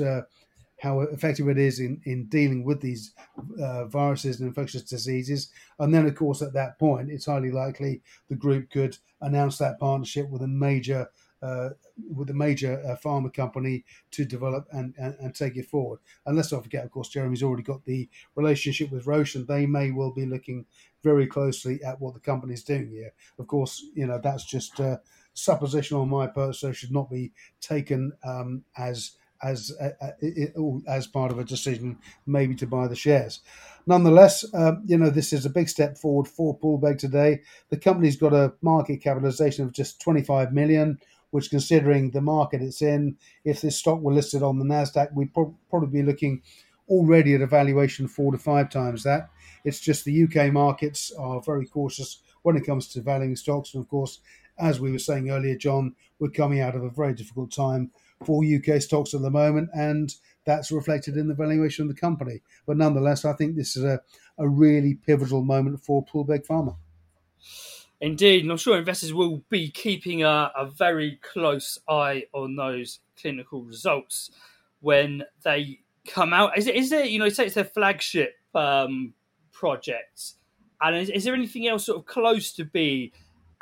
how 0.80 1.02
effective 1.02 1.50
it 1.50 1.58
is 1.58 1.80
in, 1.80 2.00
in 2.06 2.26
dealing 2.26 2.64
with 2.64 2.82
these 2.82 3.14
uh, 3.62 3.86
viruses 3.86 4.40
and 4.40 4.48
infectious 4.48 4.84
diseases. 4.84 5.50
And 5.80 5.94
then, 5.94 6.06
of 6.06 6.16
course, 6.16 6.42
at 6.42 6.54
that 6.54 6.78
point, 6.78 7.10
it's 7.10 7.26
highly 7.26 7.52
likely 7.52 8.02
the 8.30 8.36
group 8.36 8.70
could 8.70 8.98
announce 9.22 9.58
that 9.58 9.80
partnership 9.80 10.30
with 10.30 10.44
a 10.44 10.48
major 10.48 11.10
uh, 11.42 11.70
with 12.16 12.32
a 12.32 12.34
major 12.34 12.82
uh, 12.84 12.96
pharma 12.96 13.32
company 13.32 13.86
to 14.10 14.26
develop 14.26 14.68
and, 14.72 14.96
and, 14.98 15.16
and, 15.20 15.36
take 15.36 15.56
it 15.56 15.68
forward. 15.68 16.00
And 16.26 16.36
let's 16.36 16.52
not 16.52 16.64
forget, 16.64 16.84
of 16.84 16.90
course, 16.90 17.10
Jeremy's 17.10 17.44
already 17.44 17.62
got 17.62 17.86
the 17.86 18.10
relationship 18.36 18.92
with 18.92 19.06
Roche, 19.06 19.36
and 19.36 19.48
they 19.48 19.68
may 19.68 19.92
well 19.92 20.12
be 20.12 20.26
looking 20.26 20.66
very 21.04 21.28
closely 21.28 21.80
at 21.84 22.02
what 22.02 22.16
the 22.16 22.20
company's 22.20 22.64
doing 22.64 22.90
here. 22.90 23.14
Of 23.38 23.46
course, 23.46 23.86
you 23.94 24.08
know 24.08 24.20
that's 24.24 24.46
just 24.46 24.80
uh, 24.80 24.98
supposition 25.36 25.98
on 25.98 26.10
my 26.10 26.26
part, 26.26 26.56
so 26.56 26.70
it 26.70 26.76
should 26.76 26.92
not 26.92 27.10
be 27.10 27.32
taken 27.62 28.14
um, 28.24 28.64
as 28.76 29.12
as 29.44 29.72
uh, 29.80 29.90
uh 30.02 30.80
as 30.88 31.08
part 31.08 31.32
of 31.32 31.40
a 31.40 31.44
decision 31.44 31.98
maybe 32.26 32.56
to 32.56 32.68
buy 32.68 32.88
the 32.88 32.96
shares. 32.96 33.42
Nonetheless, 33.86 34.46
um, 34.54 34.84
you 34.86 34.98
know 34.98 35.10
this 35.10 35.32
is 35.32 35.46
a 35.46 35.50
big 35.50 35.70
step 35.70 35.98
forward 35.98 36.28
for 36.28 36.58
Poolbeg 36.58 36.98
today. 36.98 37.42
The 37.70 37.78
company's 37.78 38.18
got 38.18 38.34
a 38.34 38.54
market 38.62 39.02
capitalization 39.02 39.66
of 39.66 39.72
just 39.72 40.02
25 40.02 40.52
million, 40.52 41.00
which, 41.32 41.50
considering 41.50 42.12
the 42.12 42.22
market 42.22 42.62
it's 42.62 42.82
in, 42.82 43.18
if 43.46 43.62
this 43.62 43.78
stock 43.78 44.02
were 44.02 44.14
listed 44.14 44.44
on 44.44 44.60
the 44.60 44.66
Nasdaq, 44.66 45.14
we'd 45.14 45.34
pro- 45.34 45.56
probably 45.70 46.02
be 46.02 46.06
looking 46.06 46.42
already 46.90 47.34
at 47.36 47.42
a 47.42 47.48
valuation 47.48 48.08
four 48.08 48.32
to 48.32 48.38
five 48.38 48.70
times 48.70 49.04
that. 49.04 49.30
It's 49.64 49.80
just 49.80 50.06
the 50.06 50.24
UK 50.24 50.52
markets 50.52 51.12
are 51.18 51.42
very 51.42 51.66
cautious 51.66 52.22
when 52.44 52.56
it 52.56 52.66
comes 52.66 52.88
to 52.90 53.02
valuing 53.02 53.36
stocks, 53.36 53.74
and 53.74 53.84
of 53.84 53.90
course, 53.90 54.20
as 54.60 54.80
we 54.80 54.92
were 54.92 55.00
saying 55.00 55.30
earlier, 55.30 55.56
John, 55.56 55.96
we're 56.20 56.30
coming 56.30 56.60
out 56.60 56.76
of 56.76 56.84
a 56.84 56.90
very 56.90 57.14
difficult 57.14 57.52
time 57.52 57.92
for 58.26 58.44
UK 58.44 58.82
stocks 58.82 59.14
at 59.14 59.22
the 59.22 59.30
moment, 59.30 59.70
and 59.74 60.14
that's 60.46 60.72
reflected 60.72 61.18
in 61.18 61.28
the 61.28 61.34
valuation 61.34 61.84
of 61.84 61.94
the 61.94 62.00
company. 62.00 62.42
But 62.66 62.78
nonetheless, 62.78 63.26
I 63.26 63.34
think 63.34 63.56
this 63.56 63.76
is 63.76 63.84
a, 63.84 64.02
a 64.38 64.48
really 64.48 64.96
pivotal 64.96 65.44
moment 65.44 65.84
for 65.84 66.06
Poolbeg 66.06 66.46
Pharma. 66.46 66.76
Indeed, 68.00 68.44
and 68.44 68.52
I'm 68.52 68.58
sure 68.58 68.78
investors 68.78 69.14
will 69.14 69.44
be 69.50 69.70
keeping 69.70 70.24
a, 70.24 70.52
a 70.56 70.68
very 70.68 71.20
close 71.24 71.80
eye 71.90 72.26
on 72.34 72.56
those 72.56 73.00
clinical 73.20 73.64
results 73.64 74.30
when 74.82 75.24
they 75.44 75.80
come 76.08 76.32
out. 76.32 76.58
Is 76.58 76.68
it, 76.68 76.76
is 76.76 76.92
it 76.92 77.10
you 77.10 77.20
know, 77.20 77.30
say 77.30 77.48
it's 77.48 77.56
their 77.56 77.66
flagship 77.66 78.36
um, 78.54 79.14
project, 79.52 80.34
and 80.80 80.96
is, 80.96 81.10
is, 81.10 81.24
there 81.24 81.34
anything 81.34 81.68
else 81.68 81.88
sort 81.88 81.98
of 81.98 82.06
close 82.06 82.54
to 82.54 82.66
be 82.66 83.14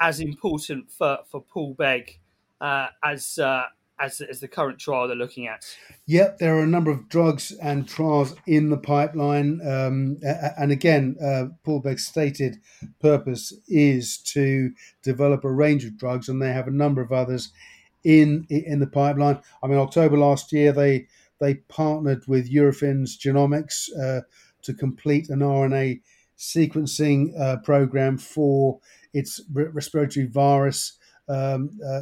as 0.02 0.20
important 0.20 0.91
for, 0.91 1.20
for 1.30 1.41
Poolbeg 1.44 2.18
uh, 2.60 2.88
as 3.04 3.39
uh, 3.39 3.63
as, 4.00 4.22
as 4.22 4.40
the 4.40 4.48
current 4.48 4.80
trial 4.80 5.08
they're 5.08 5.16
looking 5.16 5.48
at? 5.48 5.66
Yep, 6.06 6.40
there 6.40 6.56
are 6.58 6.64
a 6.64 6.68
number 6.68 6.92
of 6.92 7.10
drugs 7.10 7.52
and 7.52 7.88
trials 7.88 8.36
in 8.46 8.70
the 8.70 8.78
pipeline. 8.78 9.62
Um, 9.66 10.18
and 10.58 10.72
again, 10.72 11.16
uh, 11.22 11.46
Poolbeg's 11.66 12.06
stated 12.06 12.58
purpose 13.00 13.54
is 13.68 14.18
to 14.18 14.72
develop 15.04 15.44
a 15.44 15.52
range 15.52 15.86
of 15.86 15.98
drugs, 15.98 16.30
and 16.30 16.42
they 16.42 16.52
have 16.52 16.68
a 16.68 16.72
number 16.72 17.02
of 17.02 17.12
others 17.12 17.52
in 18.04 18.46
in 18.50 18.80
the 18.80 18.88
pipeline. 18.88 19.40
I 19.64 19.68
mean, 19.68 19.80
October 19.80 20.18
last 20.18 20.52
year, 20.52 20.72
they 20.72 21.08
they 21.40 21.56
partnered 21.56 22.28
with 22.28 22.52
Eurofins 22.52 23.18
Genomics 23.18 23.90
uh, 24.00 24.22
to 24.62 24.74
complete 24.74 25.30
an 25.30 25.40
RNA 25.40 26.02
sequencing 26.38 27.40
uh, 27.40 27.58
program 27.58 28.18
for 28.18 28.80
its 29.14 29.42
respiratory 29.52 30.26
virus 30.26 30.98
um, 31.28 31.72
uh, 31.84 32.02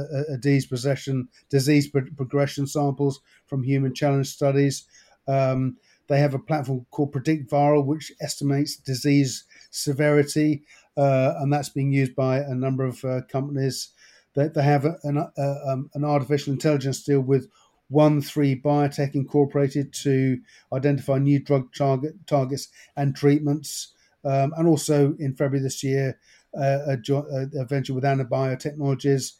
uh, 0.00 0.36
disease 0.40 0.66
possession, 0.66 1.28
disease 1.48 1.88
progression 1.88 2.66
samples 2.66 3.20
from 3.46 3.62
human 3.62 3.94
challenge 3.94 4.28
studies. 4.28 4.84
Um, 5.26 5.76
they 6.08 6.18
have 6.18 6.34
a 6.34 6.38
platform 6.38 6.86
called 6.90 7.12
Predict 7.12 7.50
Viral, 7.50 7.84
which 7.84 8.12
estimates 8.20 8.76
disease 8.76 9.44
severity, 9.70 10.64
uh, 10.96 11.34
and 11.38 11.52
that's 11.52 11.70
being 11.70 11.92
used 11.92 12.14
by 12.14 12.38
a 12.38 12.54
number 12.54 12.84
of 12.84 13.04
uh, 13.04 13.22
companies. 13.30 13.90
They, 14.34 14.48
they 14.48 14.62
have 14.62 14.84
an, 15.02 15.18
uh, 15.18 15.54
um, 15.66 15.90
an 15.94 16.04
artificial 16.04 16.52
intelligence 16.52 17.02
deal 17.02 17.20
with 17.20 17.48
One3 17.90 18.60
Biotech 18.60 19.14
Incorporated 19.14 19.92
to 20.02 20.40
identify 20.72 21.18
new 21.18 21.38
drug 21.38 21.72
target, 21.74 22.26
targets 22.26 22.68
and 22.96 23.14
treatments. 23.14 23.92
Um, 24.24 24.54
and 24.56 24.66
also 24.66 25.14
in 25.18 25.34
February 25.34 25.62
this 25.62 25.82
year, 25.84 26.18
a, 26.56 26.98
a, 27.60 27.64
venture 27.64 27.94
with 27.94 28.04
AnaBio 28.04 28.58
Technologies 28.58 29.34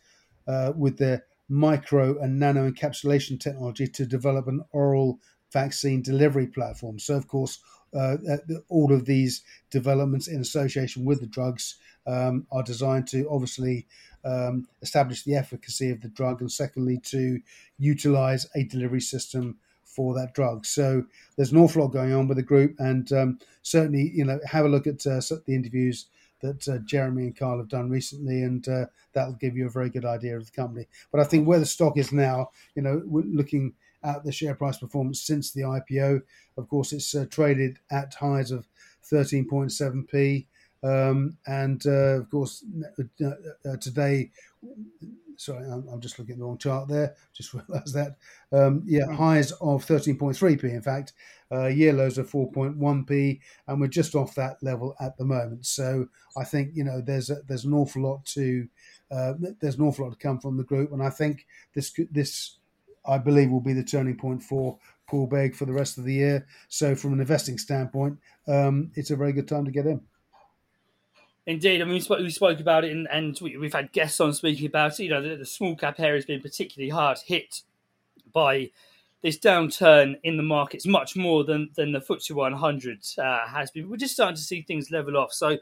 uh, 0.47 0.73
with 0.77 0.99
their 0.99 1.25
micro 1.49 2.19
and 2.21 2.39
nano 2.39 2.71
encapsulation 2.71 3.39
technology 3.39 3.87
to 3.87 4.07
develop 4.07 4.49
an 4.49 4.63
oral 4.73 5.21
vaccine 5.53 6.03
delivery 6.03 6.47
platform. 6.47 6.99
So, 6.99 7.15
of 7.15 7.29
course, 7.29 7.61
uh, 7.95 8.17
uh 8.29 8.39
all 8.69 8.93
of 8.93 9.05
these 9.05 9.43
developments 9.71 10.27
in 10.27 10.41
association 10.41 11.05
with 11.05 11.21
the 11.21 11.27
drugs 11.27 11.77
um, 12.07 12.47
are 12.51 12.63
designed 12.63 13.07
to 13.09 13.29
obviously 13.31 13.87
um, 14.25 14.67
establish 14.83 15.23
the 15.23 15.37
efficacy 15.37 15.91
of 15.91 16.01
the 16.01 16.09
drug 16.09 16.41
and, 16.41 16.51
secondly, 16.51 16.99
to 17.05 17.41
utilize 17.79 18.47
a 18.55 18.65
delivery 18.65 19.01
system 19.01 19.59
for 19.85 20.15
that 20.15 20.35
drug. 20.35 20.67
So 20.67 21.05
there's 21.37 21.53
an 21.53 21.59
awful 21.59 21.83
lot 21.83 21.93
going 21.93 22.13
on 22.13 22.27
with 22.27 22.37
the 22.37 22.43
group, 22.43 22.75
and 22.79 23.11
um, 23.13 23.39
certainly, 23.63 24.11
you 24.15 24.25
know, 24.25 24.41
have 24.47 24.65
a 24.65 24.69
look 24.69 24.87
at 24.87 25.07
uh, 25.07 25.21
the 25.47 25.55
interviews 25.55 26.07
that 26.45 26.69
uh, 26.69 26.79
Jeremy 26.85 27.25
and 27.25 27.37
Carl 27.37 27.59
have 27.59 27.69
done 27.69 27.89
recently, 27.89 28.43
and 28.43 28.67
uh, 28.69 28.85
that'll 29.15 29.33
give 29.35 29.57
you 29.57 29.67
a 29.67 29.71
very 29.71 29.89
good 29.89 30.05
idea 30.05 30.37
of 30.37 30.45
the 30.45 30.53
company. 30.53 30.87
But 31.11 31.21
I 31.21 31.25
think 31.25 31.49
where 31.49 31.59
the 31.59 31.67
stock 31.67 31.97
is 31.97 32.13
now, 32.13 32.51
you 32.75 32.83
know, 32.83 33.03
looking 33.07 33.73
at 34.03 34.23
the 34.25 34.31
share 34.31 34.55
price 34.55 34.77
performance 34.77 35.23
since 35.23 35.53
the 35.53 35.63
IPO, 35.63 36.21
of 36.59 36.69
course, 36.69 36.93
it's 36.93 37.15
uh, 37.15 37.25
traded 37.31 37.79
at 37.91 38.15
highs 38.15 38.51
of 38.51 38.69
13.7p. 39.11 40.47
Um, 40.83 41.39
and 41.47 41.85
uh, 41.87 42.21
of 42.21 42.31
course, 42.31 42.63
uh, 43.25 43.31
uh, 43.67 43.77
today 43.79 44.31
sorry, 45.37 45.65
I'm, 45.67 45.87
I'm, 45.89 46.01
just 46.01 46.19
looking 46.19 46.35
at 46.35 46.39
the 46.39 46.45
wrong 46.45 46.59
chart 46.59 46.89
there. 46.89 47.15
Just 47.33 47.55
realised 47.69 47.95
that. 47.95 48.17
Um, 48.53 48.83
yeah, 48.87 49.13
highs 49.13 49.53
of 49.53 49.85
13.3p, 49.85 50.65
in 50.65 50.83
fact, 50.83 51.13
uh, 51.53 51.67
year 51.67 51.93
lows 51.93 52.19
of 52.19 52.31
4.1p, 52.31 53.41
and 53.67 53.81
we're 53.81 53.87
just 53.87 54.15
off 54.15 54.35
that 54.35 54.63
level 54.63 54.95
at 55.01 55.17
the 55.17 55.25
moment. 55.25 55.67
So 55.67 56.09
I 56.37 56.45
think 56.45 56.71
you 56.75 56.85
know 56.85 57.01
there's 57.01 57.31
a, 57.31 57.37
there's 57.47 57.65
an 57.65 57.75
awful 57.75 58.03
lot 58.03 58.25
to 58.27 58.69
uh, 59.11 59.35
there's 59.61 59.77
an 59.77 59.85
awful 59.85 60.07
lot 60.07 60.13
to 60.13 60.19
come 60.19 60.41
from 60.41 60.57
the 60.57 60.65
group, 60.65 60.93
and 60.93 61.03
I 61.03 61.11
think 61.11 61.47
this 61.75 61.93
this 62.11 62.59
I 63.07 63.19
believe 63.19 63.51
will 63.51 63.61
be 63.61 63.75
the 63.75 63.85
turning 63.85 64.17
point 64.17 64.43
for 64.43 64.79
Poolbeg 65.11 65.55
for 65.55 65.67
the 65.67 65.73
rest 65.73 65.99
of 65.99 66.05
the 66.05 66.15
year. 66.15 66.47
So 66.69 66.95
from 66.95 67.13
an 67.13 67.21
investing 67.21 67.59
standpoint, 67.59 68.19
um, 68.49 68.91
it's 68.95 69.11
a 69.11 69.17
very 69.17 69.33
good 69.33 69.49
time 69.49 69.65
to 69.65 69.71
get 69.71 69.87
in. 69.87 70.01
Indeed, 71.47 71.83
I 71.83 71.85
mean, 71.85 71.95
we 71.95 72.01
spoke, 72.01 72.21
we 72.21 72.31
spoke 72.31 72.61
about 72.61 72.85
it, 72.85 72.93
and, 72.93 73.07
and 73.11 73.39
we, 73.43 73.53
have 73.65 73.75
had 73.75 73.93
guests 73.93 74.19
on 74.19 74.33
speaking 74.33 74.67
about 74.67 74.99
it. 74.99 75.05
You 75.05 75.11
know, 75.11 75.23
the, 75.23 75.37
the 75.37 75.47
small 75.47 75.77
cap 75.77 76.01
area 76.01 76.15
has 76.15 76.25
been 76.25 76.41
particularly 76.41 76.89
hard 76.89 77.19
hit 77.19 77.63
by 78.33 78.71
this 79.21 79.39
downturn 79.39 80.17
in 80.23 80.37
the 80.37 80.43
markets, 80.43 80.87
much 80.87 81.17
more 81.17 81.45
than 81.45 81.71
than 81.75 81.93
the 81.93 82.01
FTSE 82.01 82.31
100 82.31 82.99
uh, 83.19 83.47
has 83.49 83.71
been. 83.71 83.91
We're 83.91 83.97
just 83.97 84.15
starting 84.15 84.37
to 84.37 84.43
see 84.43 84.63
things 84.63 84.91
level 84.91 85.17
off. 85.19 85.33
So, 85.33 85.59